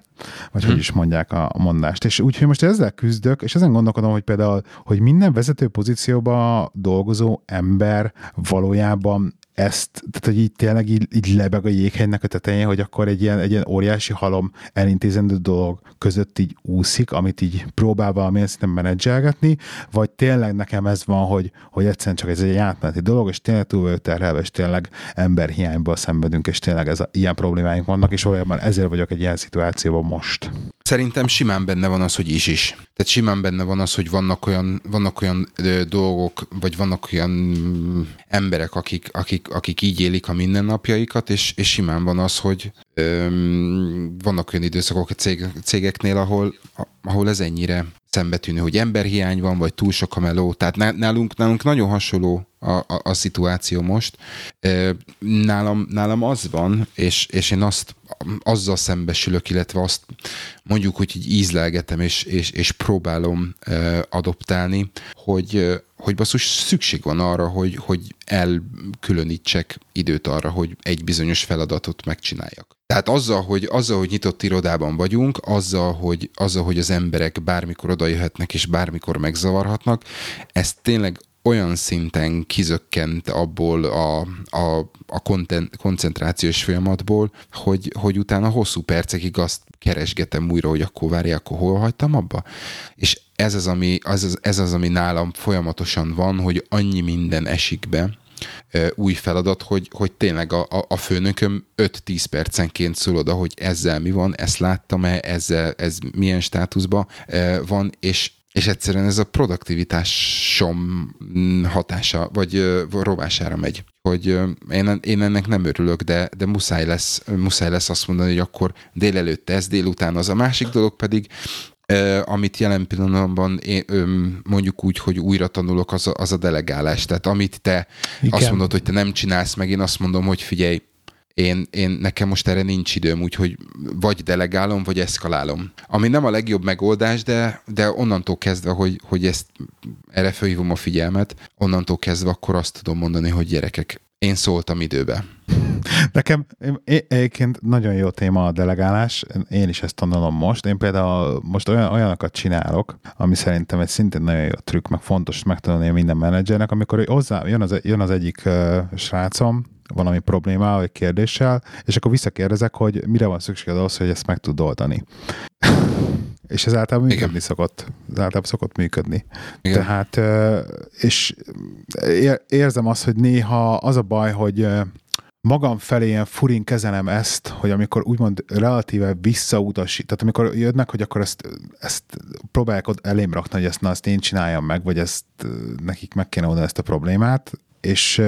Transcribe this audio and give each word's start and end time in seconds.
Vagy 0.51 0.62
hmm. 0.62 0.71
hogy 0.71 0.79
is 0.79 0.91
mondják 0.91 1.31
a 1.31 1.51
mondást. 1.57 2.05
És 2.05 2.19
úgyhogy 2.19 2.47
most 2.47 2.63
ezzel 2.63 2.91
küzdök, 2.91 3.41
és 3.41 3.55
ezen 3.55 3.71
gondolkodom, 3.71 4.12
hogy 4.12 4.21
például, 4.21 4.62
hogy 4.84 4.99
minden 4.99 5.34
vezető 5.34 5.67
pozícióban 5.67 6.69
dolgozó 6.73 7.41
ember 7.45 8.13
valójában 8.36 9.39
ezt, 9.62 9.89
tehát 9.93 10.26
hogy 10.26 10.39
így 10.39 10.52
tényleg 10.52 10.89
így, 10.89 11.08
így 11.15 11.36
lebeg 11.36 11.65
a 11.65 11.69
jéghegynek 11.69 12.24
a 12.24 12.28
tetején, 12.28 12.65
hogy 12.65 12.80
akkor 12.80 13.08
egy 13.08 13.21
ilyen, 13.21 13.39
egy 13.39 13.52
ilyen 13.52 13.65
óriási 13.67 14.13
halom 14.13 14.52
elintézendő 14.74 15.36
dolog 15.36 15.80
között 15.97 16.39
így 16.39 16.56
úszik, 16.62 17.12
amit 17.12 17.41
így 17.41 17.65
próbál 17.74 18.13
valamilyen 18.13 18.47
szinten 18.47 18.69
menedzselgetni, 18.69 19.58
vagy 19.91 20.10
tényleg 20.10 20.56
nekem 20.56 20.88
ez 20.88 21.06
van, 21.06 21.26
hogy, 21.26 21.52
hogy 21.71 21.86
egyszerűen 21.86 22.15
csak 22.15 22.30
ez 22.30 22.41
egy 22.41 22.56
átmeneti 22.56 23.00
dolog, 23.00 23.30
és 23.30 23.41
tényleg 23.41 23.65
túl 23.65 23.82
vagyok 23.82 24.02
terhelve, 24.02 24.39
és 24.39 24.52
tényleg 24.52 24.89
emberhiányból 25.13 25.95
szenvedünk, 25.95 26.47
és 26.47 26.60
tényleg 26.60 26.88
ez 26.88 27.00
a, 27.00 27.10
ilyen 27.12 27.36
problémáink 27.36 27.86
vannak, 27.86 28.12
és 28.12 28.24
valójában 28.24 28.60
ezért 28.60 28.89
vagyok 28.89 29.12
egy 29.12 29.19
ilyen 29.19 29.36
szituációban 29.36 30.04
most. 30.04 30.52
Szerintem 30.91 31.27
simán 31.27 31.65
benne 31.65 31.88
van 31.88 32.01
az, 32.01 32.15
hogy 32.15 32.30
is 32.30 32.47
is. 32.47 32.69
Tehát 32.69 33.12
simán 33.12 33.41
benne 33.41 33.63
van 33.63 33.80
az, 33.80 33.93
hogy 33.93 34.10
vannak 34.10 34.47
olyan, 34.47 34.82
vannak 34.89 35.21
olyan 35.21 35.51
dolgok, 35.89 36.47
vagy 36.60 36.77
vannak 36.77 37.08
olyan 37.13 37.56
emberek, 38.27 38.75
akik, 38.75 39.10
akik, 39.12 39.47
akik 39.49 39.82
így 39.82 39.99
élik 39.99 40.27
a 40.27 40.34
mindennapjaikat, 40.34 41.30
és, 41.30 41.54
és 41.56 41.71
simán 41.71 42.04
van 42.04 42.19
az, 42.19 42.38
hogy 42.38 42.71
ö, 42.93 43.27
vannak 44.23 44.54
olyan 44.54 44.65
időszakok 44.65 45.10
a 45.10 45.13
cég, 45.13 45.45
cégeknél, 45.63 46.17
ahol, 46.17 46.56
ahol 47.04 47.30
ez 47.30 47.39
ennyire 47.39 47.86
szembetűnő, 48.12 48.60
hogy 48.60 48.78
emberhiány 48.78 49.41
van, 49.41 49.58
vagy 49.58 49.74
túl 49.74 49.91
sok 49.91 50.15
a 50.15 50.19
meló. 50.19 50.54
Tehát 50.54 50.76
nálunk, 50.76 51.36
nálunk 51.36 51.63
nagyon 51.63 51.89
hasonló 51.89 52.47
a, 52.60 52.71
a, 52.71 53.02
a 53.04 53.13
szituáció 53.13 53.82
most. 53.82 54.17
Nálam, 55.19 55.88
nálam 55.89 56.24
az 56.24 56.50
van, 56.52 56.88
és, 56.93 57.26
és 57.26 57.52
én 57.52 57.62
azt 57.62 57.95
azzal 58.39 58.76
szembesülök, 58.76 59.50
illetve 59.50 59.82
azt 59.82 60.02
mondjuk, 60.63 60.95
hogy 60.95 61.15
így 61.15 61.32
ízlelgetem, 61.32 62.00
és, 62.00 62.24
és, 62.24 62.50
és 62.50 62.71
próbálom 62.71 63.56
adoptálni, 64.10 64.91
hogy, 65.13 65.82
hogy 66.02 66.16
basszus 66.16 66.46
szükség 66.46 67.04
van 67.04 67.20
arra, 67.20 67.48
hogy, 67.48 67.76
hogy 67.76 68.16
elkülönítsek 68.26 69.78
időt 69.92 70.28
arra, 70.28 70.50
hogy 70.50 70.78
egy 70.82 71.04
bizonyos 71.04 71.44
feladatot 71.44 72.06
megcsináljak. 72.06 72.78
Tehát 72.86 73.10
azzal, 73.10 73.42
hogy, 73.42 73.68
azzal, 73.72 73.98
hogy 73.98 74.10
nyitott 74.10 74.44
irodában 74.44 74.96
vagyunk, 74.96 75.40
azzal 75.42 75.94
hogy, 75.94 76.30
azzal, 76.34 76.64
hogy 76.64 76.78
az 76.78 76.90
emberek 76.90 77.44
bármikor 77.44 77.90
odajöhetnek 77.90 78.54
és 78.54 78.66
bármikor 78.66 79.18
megzavarhatnak, 79.18 80.04
ez 80.52 80.74
tényleg 80.74 81.20
olyan 81.44 81.76
szinten 81.76 82.46
kizökkent 82.46 83.30
abból 83.30 83.84
a, 83.84 84.20
a, 84.46 84.92
a 85.08 85.20
konten, 85.20 85.70
koncentrációs 85.78 86.64
folyamatból, 86.64 87.32
hogy, 87.52 87.94
hogy 88.00 88.18
utána 88.18 88.50
hosszú 88.50 88.82
percekig 88.82 89.38
azt 89.38 89.62
keresgetem 89.80 90.52
újra, 90.52 90.70
hogy 90.70 90.82
akkor 90.82 91.10
várják, 91.10 91.40
akkor 91.40 91.58
hol 91.58 91.80
hagytam 91.80 92.16
abba. 92.16 92.44
És 92.96 93.20
ez 93.41 93.56
az, 93.56 93.67
ami, 93.67 93.99
az, 94.04 94.38
ez 94.41 94.60
az, 94.60 94.73
ami 94.73 94.88
nálam 94.88 95.32
folyamatosan 95.34 96.13
van, 96.15 96.39
hogy 96.39 96.65
annyi 96.69 97.01
minden 97.01 97.47
esik 97.47 97.89
be, 97.89 98.19
új 98.95 99.13
feladat, 99.13 99.62
hogy, 99.62 99.89
hogy 99.91 100.12
tényleg 100.12 100.54
a, 100.54 100.62
a, 100.69 100.86
a 100.88 100.97
főnököm 100.97 101.65
5-10 101.77 102.25
percenként 102.30 102.95
szól 102.95 103.15
oda, 103.15 103.34
hogy 103.34 103.54
ezzel 103.56 103.99
mi 103.99 104.12
van, 104.12 104.36
ezt 104.36 104.58
láttam-e, 104.58 105.19
ezzel, 105.23 105.73
ez 105.77 105.97
milyen 106.15 106.41
státuszban 106.41 107.08
van, 107.67 107.91
és 107.99 108.32
és 108.51 108.67
egyszerűen 108.67 109.06
ez 109.06 109.17
a 109.17 109.23
produktivitásom 109.23 111.10
hatása, 111.63 112.30
vagy 112.34 112.84
rovására 112.91 113.56
megy. 113.56 113.84
Hogy 114.01 114.25
én, 114.69 114.99
én 115.01 115.21
ennek 115.21 115.47
nem 115.47 115.65
örülök, 115.65 116.01
de, 116.01 116.30
de 116.38 116.45
muszáj, 116.45 116.86
lesz, 116.86 117.23
muszáj 117.36 117.69
lesz 117.69 117.89
azt 117.89 118.08
mondani, 118.08 118.30
hogy 118.30 118.39
akkor 118.39 118.73
délelőtt 118.93 119.49
ez, 119.49 119.67
délután 119.67 120.15
az. 120.15 120.30
A 120.30 120.36
másik 120.36 120.67
dolog 120.67 120.95
pedig, 120.95 121.27
amit 122.24 122.58
jelen 122.58 122.88
pillanatban 122.88 123.58
én, 123.58 123.86
mondjuk 124.44 124.84
úgy, 124.84 124.98
hogy 124.98 125.20
újra 125.20 125.48
tanulok, 125.48 125.91
az 125.91 126.08
a, 126.08 126.12
az 126.17 126.32
a 126.32 126.38
delegálás. 126.38 127.06
Tehát 127.06 127.26
amit 127.26 127.62
te 127.62 127.88
Igen. 128.22 128.39
azt 128.39 128.50
mondod, 128.50 128.72
hogy 128.72 128.84
te 128.84 128.91
nem 128.91 129.12
csinálsz 129.12 129.56
meg, 129.56 129.70
én 129.70 129.80
azt 129.80 130.00
mondom, 130.00 130.26
hogy 130.26 130.41
figyelj, 130.41 130.82
én, 131.34 131.67
én 131.70 131.89
nekem 131.89 132.28
most 132.28 132.48
erre 132.48 132.62
nincs 132.62 132.96
időm, 132.96 133.22
úgyhogy 133.22 133.58
vagy 133.94 134.24
delegálom, 134.24 134.84
vagy 134.84 135.00
eszkalálom. 135.00 135.72
Ami 135.88 136.08
nem 136.08 136.26
a 136.26 136.30
legjobb 136.30 136.63
megoldás, 136.63 137.24
de, 137.24 137.62
de 137.65 137.91
onnantól 137.91 138.38
kezdve, 138.38 138.72
hogy, 138.72 139.00
hogy 139.04 139.26
ezt 139.26 139.46
erre 140.12 140.32
felhívom 140.32 140.72
a 140.72 140.76
figyelmet, 140.76 141.36
onnantól 141.58 141.98
kezdve 141.98 142.30
akkor 142.30 142.56
azt 142.56 142.74
tudom 142.82 142.98
mondani, 142.98 143.30
hogy 143.30 143.48
gyerekek, 143.48 144.02
én 144.25 144.36
szóltam 144.36 144.81
időbe. 144.81 145.23
Nekem 146.13 146.45
egyébként 146.84 147.62
nagyon 147.62 147.93
jó 147.93 148.10
téma 148.10 148.45
a 148.45 148.51
delegálás, 148.51 149.25
én 149.49 149.69
is 149.69 149.81
ezt 149.81 149.95
tanulom 149.95 150.36
most. 150.36 150.65
Én 150.65 150.77
például 150.77 151.41
most 151.43 151.69
olyan, 151.69 151.91
olyanokat 151.91 152.34
csinálok, 152.34 152.99
ami 153.17 153.36
szerintem 153.36 153.79
egy 153.79 153.88
szintén 153.88 154.21
nagyon 154.21 154.41
jó 154.41 154.49
trükk, 154.63 154.88
meg 154.88 155.01
fontos 155.01 155.43
megtanulni 155.43 155.89
minden 155.89 156.17
menedzsernek, 156.17 156.71
amikor 156.71 157.05
hozzá, 157.07 157.47
jön, 157.47 157.62
az, 157.62 157.79
jön 157.81 157.99
az 157.99 158.10
egyik 158.10 158.41
uh, 158.45 158.77
srácom, 158.95 159.65
valami 159.93 160.19
problémával, 160.19 160.79
vagy 160.79 160.91
kérdéssel, 160.91 161.63
és 161.86 161.95
akkor 161.95 162.12
visszakérdezek, 162.12 162.75
hogy 162.75 163.07
mire 163.07 163.25
van 163.25 163.39
szükséged 163.39 163.77
ahhoz, 163.77 163.97
hogy 163.97 164.10
ezt 164.10 164.27
meg 164.27 164.38
tud 164.38 164.60
oldani. 164.60 165.03
és 166.52 166.66
ez 166.66 166.76
általában 166.76 167.10
működni 167.10 167.30
Igen. 167.30 167.42
szokott. 167.42 167.80
Ez 167.82 168.20
általában 168.20 168.44
szokott 168.44 168.78
működni. 168.78 169.26
Igen. 169.62 169.84
Tehát, 169.84 170.20
és 171.00 171.36
érzem 172.48 172.88
azt, 172.88 173.04
hogy 173.04 173.16
néha 173.16 173.76
az 173.76 173.96
a 173.96 174.02
baj, 174.02 174.32
hogy 174.32 174.68
magam 175.42 175.78
felé 175.78 176.08
ilyen 176.08 176.26
furin 176.26 176.64
kezelem 176.64 177.08
ezt, 177.08 177.48
hogy 177.48 177.72
amikor 177.72 178.02
úgymond 178.06 178.44
relatíve 178.48 179.14
visszautasít, 179.22 180.06
tehát 180.06 180.22
amikor 180.22 180.56
jönnek, 180.56 180.89
hogy 180.89 181.02
akkor 181.02 181.22
ezt, 181.22 181.43
ezt 181.80 182.04
próbálják 182.52 182.86
elém 183.02 183.34
rakni, 183.34 183.54
hogy 183.54 183.66
ezt, 183.66 183.82
na, 183.82 183.89
ezt 183.89 184.08
én 184.08 184.20
csináljam 184.20 184.66
meg, 184.66 184.84
vagy 184.84 184.99
ezt 184.99 185.26
nekik 185.84 186.14
meg 186.14 186.30
kéne 186.30 186.47
oda 186.47 186.62
ezt 186.62 186.78
a 186.78 186.82
problémát, 186.82 187.52
és 187.82 188.22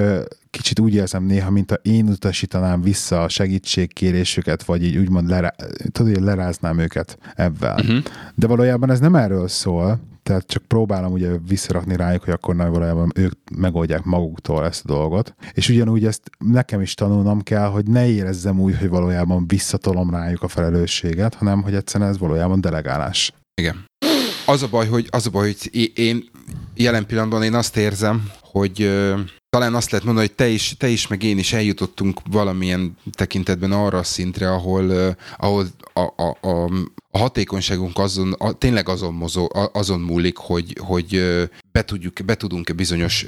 kicsit 0.54 0.80
úgy 0.80 0.94
érzem 0.94 1.24
néha, 1.24 1.50
mint 1.50 1.70
ha 1.70 1.76
én 1.82 2.08
utasítanám 2.08 2.82
vissza 2.82 3.22
a 3.22 3.28
segítségkérésüket, 3.28 4.62
vagy 4.62 4.84
így 4.84 4.96
úgymond 4.96 5.28
lerá, 5.28 5.54
tudod, 5.92 6.14
hogy 6.14 6.22
leráznám 6.22 6.78
őket 6.78 7.18
ebben. 7.34 7.80
Uh-huh. 7.80 8.02
De 8.34 8.46
valójában 8.46 8.90
ez 8.90 9.00
nem 9.00 9.14
erről 9.14 9.48
szól, 9.48 10.00
tehát 10.22 10.46
csak 10.46 10.62
próbálom 10.62 11.12
ugye 11.12 11.30
visszarakni 11.48 11.96
rájuk, 11.96 12.24
hogy 12.24 12.32
akkor 12.32 12.56
nem 12.56 12.70
valójában 12.70 13.12
ők 13.14 13.32
megoldják 13.56 14.04
maguktól 14.04 14.64
ezt 14.64 14.84
a 14.84 14.88
dolgot. 14.88 15.34
És 15.52 15.68
ugyanúgy 15.68 16.04
ezt 16.04 16.30
nekem 16.38 16.80
is 16.80 16.94
tanulnom 16.94 17.42
kell, 17.42 17.66
hogy 17.66 17.86
ne 17.86 18.08
érezzem 18.08 18.60
úgy, 18.60 18.78
hogy 18.78 18.88
valójában 18.88 19.46
visszatolom 19.46 20.10
rájuk 20.10 20.42
a 20.42 20.48
felelősséget, 20.48 21.34
hanem 21.34 21.62
hogy 21.62 21.74
egyszerűen 21.74 22.10
ez 22.10 22.18
valójában 22.18 22.60
delegálás. 22.60 23.32
Igen. 23.54 23.84
Az 24.46 24.62
a 24.62 24.68
baj, 24.68 24.86
hogy, 24.86 25.06
az 25.10 25.26
a 25.26 25.30
baj, 25.30 25.46
hogy 25.46 25.90
én 25.94 26.24
jelen 26.74 27.06
pillanatban 27.06 27.42
én 27.42 27.54
azt 27.54 27.76
érzem, 27.76 28.30
hogy 28.40 28.90
talán 29.54 29.74
azt 29.74 29.90
lehet 29.90 30.06
mondani, 30.06 30.26
hogy 30.26 30.36
te 30.36 30.48
is, 30.48 30.74
te 30.78 30.88
is 30.88 31.06
meg 31.06 31.22
én 31.22 31.38
is 31.38 31.52
eljutottunk 31.52 32.20
valamilyen 32.30 32.96
tekintetben 33.12 33.72
arra 33.72 33.98
a 33.98 34.02
szintre, 34.02 34.52
ahol, 34.52 35.16
ahol 35.36 35.66
a, 35.92 36.00
a, 36.00 36.36
a, 36.40 36.64
a 37.10 37.18
hatékonyságunk 37.18 37.98
azon, 37.98 38.32
a, 38.32 38.52
tényleg 38.52 38.88
azon, 38.88 39.14
mozó, 39.14 39.48
azon 39.72 40.00
múlik, 40.00 40.36
hogy, 40.36 40.76
hogy 40.80 41.22
be, 41.72 41.84
tudjuk, 41.84 42.24
be 42.24 42.34
tudunk-e 42.34 42.72
bizonyos, 42.72 43.26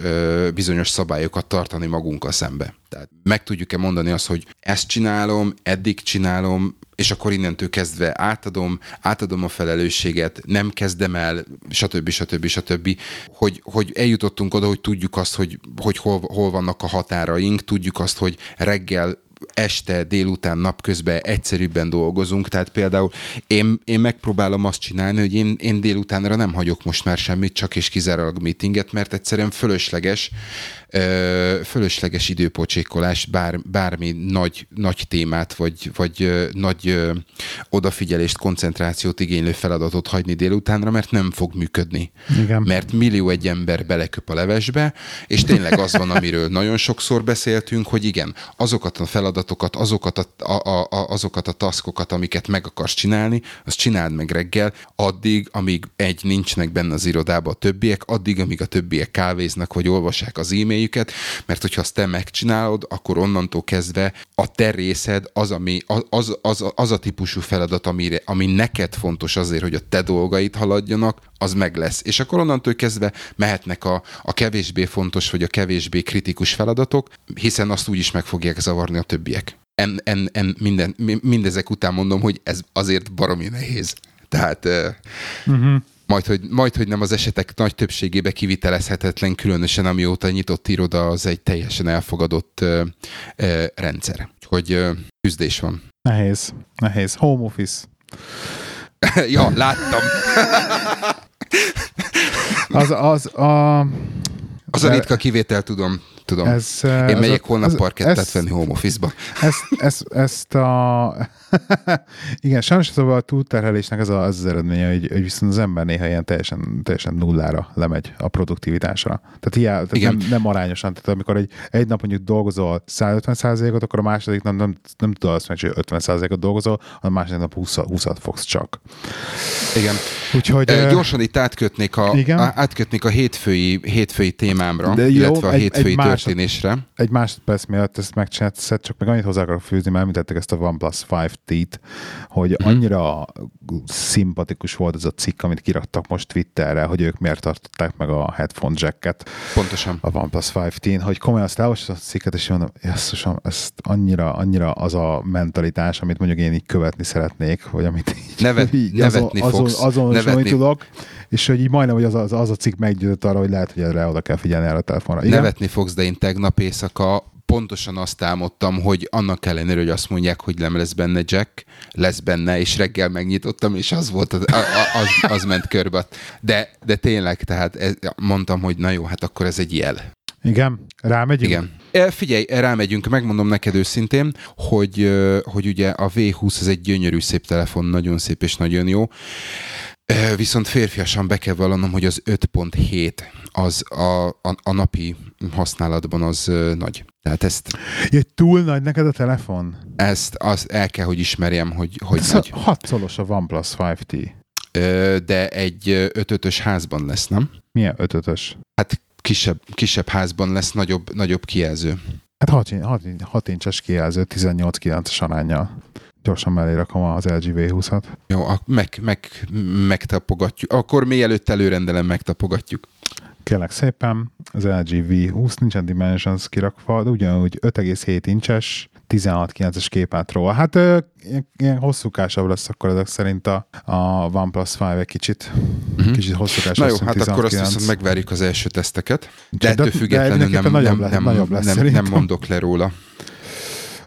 bizonyos 0.54 0.88
szabályokat 0.88 1.46
tartani 1.46 1.86
magunkkal 1.86 2.32
szembe. 2.32 2.74
Tehát 2.88 3.08
meg 3.22 3.42
tudjuk-e 3.42 3.76
mondani 3.76 4.10
azt, 4.10 4.26
hogy 4.26 4.46
ezt 4.60 4.88
csinálom, 4.88 5.54
eddig 5.62 6.00
csinálom, 6.00 6.76
és 6.96 7.10
akkor 7.10 7.32
innentől 7.32 7.70
kezdve 7.70 8.12
átadom, 8.16 8.80
átadom 9.00 9.44
a 9.44 9.48
felelősséget, 9.48 10.40
nem 10.44 10.70
kezdem 10.70 11.14
el, 11.14 11.44
stb. 11.70 12.08
stb. 12.08 12.46
stb. 12.46 12.98
Hogy, 13.26 13.60
hogy 13.64 13.92
eljutottunk 13.94 14.54
oda, 14.54 14.66
hogy 14.66 14.80
tudjuk 14.80 15.16
azt, 15.16 15.34
hogy, 15.34 15.58
hogy 15.76 15.96
hol, 15.96 16.20
hol 16.20 16.50
vannak 16.50 16.82
a 16.82 16.86
határaink, 16.86 17.64
tudjuk 17.64 17.98
azt, 17.98 18.18
hogy 18.18 18.36
reggel 18.56 19.24
este, 19.54 20.04
délután, 20.04 20.58
napközben 20.58 21.20
egyszerűbben 21.22 21.90
dolgozunk, 21.90 22.48
tehát 22.48 22.68
például 22.68 23.10
én, 23.46 23.80
én 23.84 24.00
megpróbálom 24.00 24.64
azt 24.64 24.80
csinálni, 24.80 25.20
hogy 25.20 25.34
én, 25.34 25.56
én 25.60 25.80
délutánra 25.80 26.36
nem 26.36 26.52
hagyok 26.52 26.84
most 26.84 27.04
már 27.04 27.18
semmit, 27.18 27.52
csak 27.52 27.76
és 27.76 27.88
kizárólag 27.88 28.42
meetinget, 28.42 28.92
mert 28.92 29.12
egyszerűen 29.12 29.50
fölösleges, 29.50 30.30
fölösleges 31.64 32.28
időpocsékolás 32.28 33.26
bár, 33.26 33.60
bármi 33.70 34.10
nagy, 34.10 34.66
nagy 34.74 35.04
témát, 35.08 35.54
vagy, 35.54 35.90
vagy 35.96 36.48
nagy 36.52 37.00
odafigyelést, 37.70 38.38
koncentrációt 38.38 39.20
igénylő 39.20 39.52
feladatot 39.52 40.06
hagyni 40.06 40.34
délutánra, 40.34 40.90
mert 40.90 41.10
nem 41.10 41.30
fog 41.30 41.54
működni. 41.54 42.12
Igen. 42.42 42.62
Mert 42.62 42.92
millió 42.92 43.28
egy 43.28 43.48
ember 43.48 43.86
beleköp 43.86 44.28
a 44.28 44.34
levesbe, 44.34 44.94
és 45.26 45.44
tényleg 45.44 45.78
az 45.78 45.96
van, 45.96 46.10
amiről 46.10 46.48
nagyon 46.48 46.76
sokszor 46.76 47.24
beszéltünk, 47.24 47.86
hogy 47.86 48.04
igen, 48.04 48.34
azokat 48.56 48.98
a 48.98 49.06
feladatokat, 49.06 49.76
azokat 49.76 50.18
a, 50.18 50.52
a, 50.52 50.86
a, 50.90 51.08
azokat 51.08 51.48
a 51.48 51.52
taskokat, 51.52 52.12
amiket 52.12 52.48
meg 52.48 52.66
akarsz 52.66 52.94
csinálni, 52.94 53.42
azt 53.64 53.78
csináld 53.78 54.12
meg 54.12 54.30
reggel, 54.30 54.72
addig, 54.96 55.48
amíg 55.52 55.84
egy 55.96 56.20
nincsenek 56.22 56.72
benne 56.72 56.94
az 56.94 57.06
irodában 57.06 57.52
a 57.52 57.56
többiek, 57.56 58.04
addig, 58.04 58.40
amíg 58.40 58.60
a 58.60 58.66
többiek 58.66 59.10
kávéznak, 59.10 59.72
vagy 59.72 59.88
olvassák 59.88 60.38
az 60.38 60.52
e 60.52 60.85
e-mailjüket, 60.86 61.12
mert 61.46 61.60
hogyha 61.60 61.80
azt 61.80 61.94
te 61.94 62.06
megcsinálod, 62.06 62.86
akkor 62.88 63.18
onnantól 63.18 63.64
kezdve 63.64 64.12
a 64.34 64.46
te 64.46 64.70
részed 64.70 65.24
az, 65.32 65.50
ami, 65.50 65.80
az, 66.08 66.36
az, 66.42 66.64
az 66.74 66.90
a 66.90 66.98
típusú 66.98 67.40
feladat, 67.40 67.86
amire, 67.86 68.22
ami 68.24 68.46
neked 68.46 68.94
fontos 68.94 69.36
azért, 69.36 69.62
hogy 69.62 69.74
a 69.74 69.88
te 69.88 70.02
dolgait 70.02 70.56
haladjanak, 70.56 71.18
az 71.38 71.52
meg 71.52 71.76
lesz. 71.76 72.02
És 72.04 72.20
akkor 72.20 72.38
onnantól 72.38 72.74
kezdve 72.74 73.12
mehetnek 73.36 73.84
a, 73.84 74.02
a 74.22 74.32
kevésbé 74.32 74.84
fontos, 74.84 75.30
vagy 75.30 75.42
a 75.42 75.46
kevésbé 75.46 76.02
kritikus 76.02 76.54
feladatok, 76.54 77.08
hiszen 77.34 77.70
azt 77.70 77.88
úgy 77.88 77.98
is 77.98 78.10
meg 78.10 78.24
fogják 78.24 78.60
zavarni 78.60 78.98
a 78.98 79.02
többiek. 79.02 79.56
En, 79.74 80.00
en, 80.04 80.28
en 80.32 80.56
minden, 80.58 80.94
mindezek 81.22 81.70
után 81.70 81.94
mondom, 81.94 82.20
hogy 82.20 82.40
ez 82.42 82.60
azért 82.72 83.12
baromi 83.12 83.48
nehéz. 83.48 83.94
Tehát 84.28 84.68
uh-huh 85.46 85.82
majd 86.06 86.26
hogy, 86.26 86.40
majd, 86.50 86.76
hogy 86.76 86.88
nem 86.88 87.00
az 87.00 87.12
esetek 87.12 87.52
nagy 87.56 87.74
többségébe 87.74 88.30
kivitelezhetetlen, 88.30 89.34
különösen 89.34 89.86
amióta 89.86 90.30
nyitott 90.30 90.68
iroda, 90.68 91.06
az 91.06 91.26
egy 91.26 91.40
teljesen 91.40 91.88
elfogadott 91.88 92.60
ö, 92.60 92.84
ö, 93.36 93.64
rendszer. 93.74 94.28
Hogy 94.46 94.72
ö, 94.72 94.90
küzdés 95.20 95.60
van. 95.60 95.82
Nehéz, 96.02 96.54
nehéz. 96.76 97.14
Home 97.14 97.44
office. 97.44 97.84
ja, 99.34 99.50
láttam. 99.54 100.00
az, 102.82 102.90
az 102.90 103.34
a... 103.34 103.80
Az 104.70 104.84
a 104.84 104.90
ritka 104.90 105.16
kivétel, 105.16 105.62
tudom 105.62 106.00
tudom. 106.26 106.46
Ez, 106.46 106.80
Én 106.84 107.16
megyek 107.16 107.42
a, 107.42 107.46
holnap 107.46 107.74
parkettát 107.74 108.32
venni 108.32 108.48
home 108.48 108.70
office-ba. 108.70 109.12
Ezt, 109.40 109.64
ezt, 109.78 110.04
ezt 110.08 110.54
a... 110.54 111.28
Igen, 112.46 112.60
sajnos 112.60 112.86
szóval 112.86 113.16
a 113.16 113.20
túlterhelésnek 113.20 114.00
ez, 114.00 114.08
a, 114.08 114.22
az, 114.22 114.38
az 114.38 114.46
eredménye, 114.46 114.88
hogy, 114.88 115.08
hogy 115.12 115.22
viszont 115.22 115.52
az 115.52 115.58
ember 115.58 115.84
néha 115.84 116.06
ilyen 116.06 116.24
teljesen, 116.24 116.80
teljesen 116.82 117.14
nullára 117.14 117.70
lemegy 117.74 118.12
a 118.18 118.28
produktivitásra. 118.28 119.20
Tehát, 119.22 119.54
hiá, 119.54 119.72
tehát 119.72 119.96
Igen. 119.96 120.16
nem, 120.16 120.28
nem, 120.28 120.46
arányosan. 120.46 120.92
Tehát 120.92 121.08
amikor 121.08 121.36
egy, 121.36 121.50
egy 121.70 121.86
nap 121.86 122.00
mondjuk 122.00 122.22
dolgozol 122.22 122.82
150%-ot, 122.92 123.82
akkor 123.82 123.98
a 123.98 124.02
második 124.02 124.42
nap 124.42 124.54
nem, 124.54 124.76
nem 124.98 125.12
tudod 125.12 125.34
azt 125.34 125.48
meg, 125.48 125.58
hogy 125.60 125.72
50%-ot 125.74 126.38
dolgozol, 126.38 126.80
hanem 127.00 127.16
a 127.16 127.20
második 127.20 127.38
nap 127.38 127.54
20, 127.54 127.76
20-at 127.78 128.16
fogsz 128.20 128.44
csak. 128.44 128.80
Igen. 129.76 129.94
Úgyhogy, 130.34 130.70
e, 130.70 130.90
gyorsan 130.90 131.20
itt 131.20 131.36
átkötnék 131.36 131.96
a, 131.96 132.12
igen? 132.14 132.38
átkötnék 132.38 133.04
a 133.04 133.08
hétfői, 133.08 133.80
hétfői 133.82 134.32
témámra, 134.32 134.94
De 134.94 135.02
jó, 135.02 135.08
illetve 135.08 135.48
a 135.48 135.52
egy, 135.52 135.60
hétfői 135.60 135.90
egy 135.90 135.96
történésre. 136.24 136.78
Egy 136.94 137.10
másodperc 137.10 137.64
miatt 137.64 137.98
ezt 137.98 138.14
megcsináltad, 138.14 138.80
csak 138.80 138.98
meg 138.98 139.08
annyit 139.08 139.24
hozzá 139.24 139.42
akarok 139.42 139.60
fűzni, 139.60 139.90
mert 139.90 140.02
említettek 140.02 140.36
ezt 140.36 140.52
a 140.52 140.56
OnePlus 140.56 141.04
5T-t, 141.08 141.72
hogy 142.28 142.50
mhm. 142.58 142.68
annyira 142.68 143.24
szimpatikus 143.86 144.76
volt 144.76 144.94
ez 144.94 145.04
a 145.04 145.10
cikk, 145.10 145.42
amit 145.42 145.60
kiraktak 145.60 146.08
most 146.08 146.28
Twitterre, 146.28 146.84
hogy 146.84 147.00
ők 147.00 147.18
miért 147.18 147.40
tartották 147.40 147.96
meg 147.96 148.08
a 148.08 148.32
headphone 148.32 148.74
jacket. 148.78 149.28
Pontosan. 149.54 149.98
A 150.00 150.16
OnePlus 150.16 150.50
5T-n, 150.54 151.00
hogy 151.02 151.18
komolyan 151.18 151.44
azt 151.44 151.58
elolvastam 151.58 151.94
a 151.98 152.02
cikket, 152.02 152.34
és 152.34 152.48
mondom, 152.48 152.68
jesszusom, 152.82 153.38
ezt 153.42 153.72
annyira, 153.82 154.32
annyira 154.34 154.72
az 154.72 154.94
a 154.94 155.22
mentalitás, 155.24 156.00
amit 156.00 156.18
mondjuk 156.18 156.40
én 156.40 156.52
így 156.52 156.66
követni 156.66 157.04
szeretnék, 157.04 157.70
vagy 157.70 157.84
amit 157.84 158.14
így, 158.18 158.42
Nevet, 158.42 158.72
így 158.82 158.92
nevetni 158.92 159.40
azon, 159.40 159.60
fogsz. 159.60 159.82
Azon, 159.82 160.16
azon 160.16 160.42
tudok, 160.42 160.86
és 161.28 161.46
hogy 161.46 161.60
így 161.60 161.70
majdnem, 161.70 161.96
hogy 161.96 162.04
az, 162.04 162.14
az, 162.14 162.32
az 162.32 162.50
a 162.50 162.56
cikk 162.56 162.76
meggyőzött 162.78 163.24
arra, 163.24 163.38
hogy 163.38 163.50
lehet, 163.50 163.72
hogy 163.72 163.82
erre 163.82 164.06
oda 164.06 164.20
kell 164.20 164.36
figyelni 164.36 164.66
erre 164.66 164.76
a 164.76 164.80
telefonra. 164.80 165.24
Igen? 165.24 165.36
Nevetni 165.36 165.66
fogsz, 165.66 165.94
de 165.94 166.02
én 166.02 166.14
tegnap 166.18 166.58
éjszaka 166.58 167.34
pontosan 167.46 167.96
azt 167.96 168.22
álmodtam, 168.22 168.80
hogy 168.80 169.08
annak 169.10 169.46
ellenére, 169.46 169.78
hogy 169.78 169.88
azt 169.88 170.10
mondják, 170.10 170.40
hogy 170.40 170.58
nem 170.58 170.76
lesz 170.76 170.92
benne 170.92 171.22
Jack, 171.24 171.64
lesz 171.90 172.20
benne, 172.20 172.58
és 172.58 172.76
reggel 172.76 173.08
megnyitottam, 173.08 173.76
és 173.76 173.92
az 173.92 174.10
volt, 174.10 174.32
az, 174.32 174.44
az, 174.94 175.30
az 175.30 175.44
ment 175.44 175.66
körbe. 175.66 176.06
De, 176.40 176.70
de 176.84 176.96
tényleg, 176.96 177.42
tehát 177.42 177.76
ez, 177.76 177.94
mondtam, 178.16 178.60
hogy 178.60 178.76
na 178.76 178.90
jó, 178.90 179.04
hát 179.04 179.22
akkor 179.22 179.46
ez 179.46 179.58
egy 179.58 179.76
jel. 179.76 180.14
Igen, 180.42 180.86
rámegyünk? 181.02 181.50
Igen. 181.50 181.70
E, 181.90 182.10
figyelj, 182.10 182.44
rámegyünk, 182.48 183.06
megmondom 183.06 183.48
neked 183.48 183.74
őszintén, 183.74 184.32
hogy, 184.56 185.12
hogy 185.42 185.66
ugye 185.66 185.88
a 185.88 186.10
V20 186.10 186.60
ez 186.60 186.66
egy 186.66 186.80
gyönyörű 186.80 187.20
szép 187.20 187.46
telefon, 187.46 187.84
nagyon 187.84 188.18
szép 188.18 188.42
és 188.42 188.56
nagyon 188.56 188.88
jó. 188.88 189.08
Viszont 190.36 190.68
férfiasan 190.68 191.28
be 191.28 191.36
kell 191.36 191.54
vallanom, 191.54 191.92
hogy 191.92 192.04
az 192.04 192.22
5.7 192.24 193.12
az 193.52 193.82
a, 193.90 194.26
a, 194.28 194.54
a 194.62 194.72
napi 194.72 195.16
használatban 195.52 196.22
az 196.22 196.44
nagy. 196.78 197.04
Tehát 197.22 197.42
ezt... 197.42 197.78
Ja, 198.10 198.20
túl 198.34 198.60
nagy 198.60 198.82
neked 198.82 199.06
a 199.06 199.12
telefon? 199.12 199.76
Ezt 199.96 200.34
az 200.34 200.70
el 200.70 200.90
kell, 200.90 201.04
hogy 201.04 201.18
ismerjem, 201.18 201.72
hogy, 201.72 202.00
hogy 202.04 202.18
Ez 202.18 202.32
nagy. 202.32 202.48
Hatszolos 202.50 203.18
a 203.18 203.22
OnePlus 203.22 203.74
5T. 203.78 204.30
De 205.26 205.48
egy 205.48 205.88
5 206.12 206.58
házban 206.58 207.06
lesz, 207.06 207.26
nem? 207.26 207.50
Milyen 207.72 207.94
5 207.96 208.24
Hát 208.74 209.00
kisebb, 209.16 209.60
kisebb 209.74 210.08
házban 210.08 210.52
lesz 210.52 210.72
nagyobb, 210.72 211.14
nagyobb 211.14 211.44
kijelző. 211.44 212.00
Hát 212.38 212.50
6, 212.50 212.82
6, 212.82 213.02
6 213.20 213.48
incses 213.48 213.80
kijelző, 213.80 214.26
18-9-es 214.34 215.22
arányjal. 215.22 215.82
Gyorsan 216.26 216.52
mellé 216.52 216.74
rakom 216.74 217.02
az 217.02 217.24
LG 217.24 217.52
V20-at. 217.56 218.02
Jó, 218.26 218.46
meg, 218.64 218.98
meg, 219.02 219.18
megtapogatjuk. 219.88 220.72
Akkor 220.72 221.04
mielőtt 221.04 221.48
előrendelem, 221.48 222.06
megtapogatjuk. 222.06 222.84
Kérlek 223.42 223.70
szépen, 223.70 224.32
az 224.52 224.64
LG 224.64 225.04
V20 225.08 225.60
nincsen 225.60 225.84
Dimensions 225.84 226.48
kirakva, 226.48 227.02
de 227.02 227.10
ugyanúgy 227.10 227.58
5,7 227.62 228.20
incses, 228.24 228.88
16-9-es 229.08 229.86
képátról. 229.88 230.52
Hát 230.52 230.74
ilyen, 230.74 231.48
ilyen 231.56 231.78
hosszúkásabb 231.78 232.48
lesz 232.48 232.68
akkor 232.68 232.90
ezek 232.90 233.06
szerint 233.06 233.46
a, 233.46 233.68
a 233.84 233.96
OnePlus 234.32 234.74
5 234.80 234.98
egy 234.98 235.06
kicsit. 235.06 235.52
Uh-huh. 235.98 236.12
Kicsit 236.12 236.34
hosszúkásabb. 236.34 236.86
Na 236.86 236.86
jó, 236.86 237.06
hát 237.06 237.28
akkor 237.28 237.44
azt 237.44 237.60
viszont 237.60 237.86
megvárjuk 237.86 238.30
az 238.30 238.40
első 238.40 238.68
teszteket. 238.68 239.30
De, 239.50 239.58
de 239.58 239.68
ettől 239.68 239.90
függetlenül 239.90 240.48
de 240.48 240.60
nem, 240.60 240.72
nem, 240.72 241.00
lesz, 241.00 241.10
nem, 241.10 241.46
lesz, 241.50 241.74
nem, 241.74 241.86
nem 241.86 242.06
mondok 242.10 242.46
le 242.46 242.58
róla. 242.58 242.92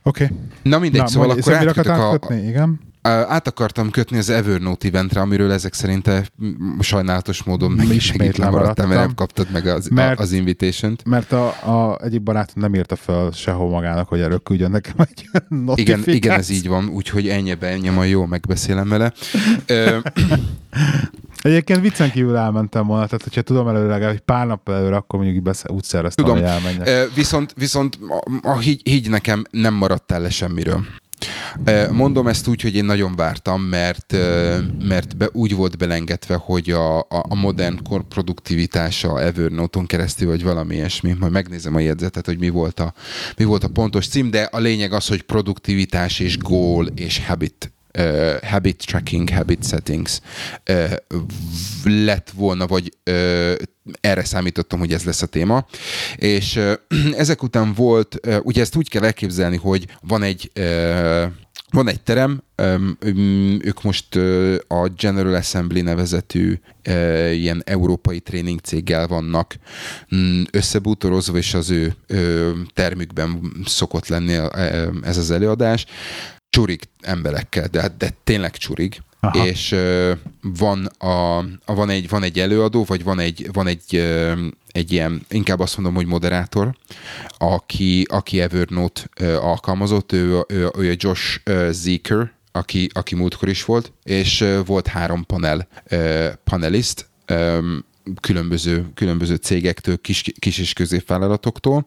Oké. 0.04 0.24
Okay. 0.24 0.38
Na 0.64 0.80
mindegy, 0.80 1.02
Na, 1.02 1.08
szóval 1.08 1.30
akkor 1.30 1.54
átkötök 1.54 1.98
a... 1.98 2.10
Kötni, 2.10 2.48
igen 2.48 2.88
át 3.02 3.48
akartam 3.48 3.90
kötni 3.90 4.18
az 4.18 4.30
Evernote 4.30 4.88
eventre, 4.88 5.22
amiről 5.22 5.52
ezek 5.52 5.74
szerint 5.74 6.32
sajnálatos 6.80 7.44
módon 7.44 7.72
meg 7.72 7.88
is 7.88 8.14
megint 8.14 8.38
lemaradtam, 8.38 8.88
mert 8.88 9.00
nem 9.00 9.14
kaptad 9.16 9.48
meg 9.52 9.68
az, 9.68 9.88
mert, 9.88 10.20
az 10.20 10.32
invitation-t. 10.32 11.06
Mert 11.06 11.32
a, 11.32 11.48
a 11.48 12.00
egyik 12.04 12.22
barátom 12.22 12.62
nem 12.62 12.76
írta 12.76 12.96
fel 12.96 13.32
sehol 13.32 13.70
magának, 13.70 14.08
hogy 14.08 14.20
erről 14.20 14.40
küldjön 14.40 14.72
nekem 14.72 14.96
egy 14.98 15.30
igen, 15.76 16.04
igen, 16.06 16.38
ez 16.38 16.50
így 16.50 16.68
van, 16.68 16.90
úgyhogy 16.90 17.28
ennyi 17.28 17.56
ennyi, 17.60 17.90
majd 17.90 18.10
jól 18.10 18.28
megbeszélem 18.28 18.90
vele. 18.90 19.14
Egyébként 21.42 21.82
viccen 21.82 22.12
kívül 22.12 22.36
elmentem 22.36 22.88
volna, 22.88 23.06
tehát 23.06 23.24
hogyha 23.24 23.42
tudom 23.42 23.68
előre, 23.68 24.08
hogy 24.08 24.20
pár 24.20 24.48
nap 24.48 24.70
előre, 24.70 24.96
akkor 24.96 25.20
mondjuk 25.20 25.44
beszél, 25.44 25.72
úgy 25.72 25.84
szereztem, 25.84 26.26
tudom. 26.26 26.40
hogy 26.40 26.50
elmenjek. 26.50 27.14
Viszont, 27.14 27.54
viszont 27.58 28.00
a, 28.10 28.50
a, 28.50 28.58
hígy, 28.58 28.82
hígy 28.84 29.10
nekem 29.10 29.44
nem 29.52 29.74
maradtál 29.74 30.22
le 30.22 30.30
semmiről. 30.30 30.86
Mondom 31.92 32.28
ezt 32.28 32.48
úgy, 32.48 32.62
hogy 32.62 32.76
én 32.76 32.86
nagyon 32.86 33.16
vártam, 33.16 33.62
mert, 33.62 34.16
mert 34.84 35.18
be, 35.18 35.30
úgy 35.32 35.56
volt 35.56 35.78
belengetve, 35.78 36.36
hogy 36.36 36.70
a, 36.70 37.00
a 37.10 37.36
modern 37.36 37.84
kor 37.84 38.04
produktivitása 38.04 39.22
Evernote-on 39.22 39.86
keresztül, 39.86 40.28
vagy 40.28 40.44
valami 40.44 40.76
ilyesmi. 40.76 41.16
Majd 41.20 41.32
megnézem 41.32 41.76
a 41.76 41.80
jegyzetet, 41.80 42.26
hogy 42.26 42.40
mi 42.40 42.50
volt 42.50 42.80
a, 42.80 42.94
mi 43.38 43.44
volt 43.44 43.64
a 43.64 43.68
pontos 43.68 44.08
cím, 44.08 44.32
de 44.32 44.42
a 44.52 44.60
lényeg 44.60 44.94
az, 44.94 45.08
hogy 45.08 45.22
produktivitás 45.22 46.20
és 46.20 46.38
goal 46.38 46.88
és 46.96 47.26
habit 47.26 47.72
uh, 47.98 48.42
habit 48.44 48.86
tracking, 48.86 49.30
habit 49.30 49.64
settings 49.64 50.20
uh, 50.70 50.94
lett 51.84 52.30
volna, 52.30 52.68
vagy 52.68 52.94
uh, 53.10 53.54
erre 54.02 54.24
számítottam, 54.24 54.80
hogy 54.80 54.94
ez 54.94 55.04
lesz 55.04 55.22
a 55.22 55.28
téma. 55.28 55.66
És 56.16 56.56
uh, 56.56 56.74
ezek 57.24 57.44
után 57.44 57.74
volt, 57.74 58.20
uh, 58.28 58.38
ugye 58.44 58.62
ezt 58.62 58.76
úgy 58.76 58.90
kell 58.90 59.04
elképzelni, 59.04 59.58
hogy 59.58 59.86
van 60.02 60.24
egy 60.24 60.52
uh, 60.60 61.24
van 61.72 61.88
egy 61.88 62.02
terem, 62.02 62.44
ők 63.60 63.84
most 63.84 64.16
a 64.68 64.88
General 64.98 65.34
Assembly 65.34 65.82
nevezetű 65.82 66.60
ilyen 67.32 67.62
európai 67.66 68.20
tréning 68.20 68.60
céggel 68.60 69.08
vannak 69.08 69.56
összebútorozva, 70.52 71.38
és 71.38 71.54
az 71.54 71.70
ő 71.70 71.96
termükben 72.74 73.54
szokott 73.66 74.08
lenni 74.08 74.34
ez 75.04 75.18
az 75.18 75.32
előadás 75.32 75.86
csurig 76.50 76.82
emberekkel, 77.02 77.68
de, 77.68 77.94
de 77.98 78.10
tényleg 78.24 78.58
csurig. 78.58 79.02
Aha. 79.22 79.46
és 79.46 79.72
uh, 79.72 80.12
van, 80.42 80.86
a, 80.86 81.38
a, 81.38 81.74
van, 81.74 81.90
egy, 81.90 82.10
van 82.10 82.24
egy 82.24 82.40
előadó, 82.40 82.84
vagy 82.84 83.04
van 83.04 83.20
egy, 83.20 83.50
van 83.54 83.68
egy, 83.68 83.84
uh, 83.92 84.40
egy 84.72 84.92
ilyen, 84.92 85.26
inkább 85.30 85.60
azt 85.60 85.78
mondom, 85.78 85.96
hogy 85.96 86.06
moderátor, 86.06 86.76
aki, 87.38 88.06
aki 88.10 88.42
Evernote 88.42 89.02
uh, 89.22 89.46
alkalmazott, 89.46 90.12
ő, 90.12 90.44
ő, 90.48 90.70
ő 90.78 90.92
a 90.92 90.96
Josh 90.98 91.40
Zeker, 91.70 92.32
aki, 92.52 92.90
aki 92.94 93.16
múltkor 93.16 93.48
is 93.50 93.66
volt, 93.66 93.92
és 94.04 94.46
volt 94.66 94.88
három 94.88 95.26
panel, 95.26 95.68
paneliszt, 96.44 97.10
különböző, 98.22 98.86
különböző 98.94 99.36
cégektől, 99.36 99.98
kis, 99.98 100.24
kis 100.40 100.58
és 100.58 100.74
középvállalatoktól, 100.74 101.86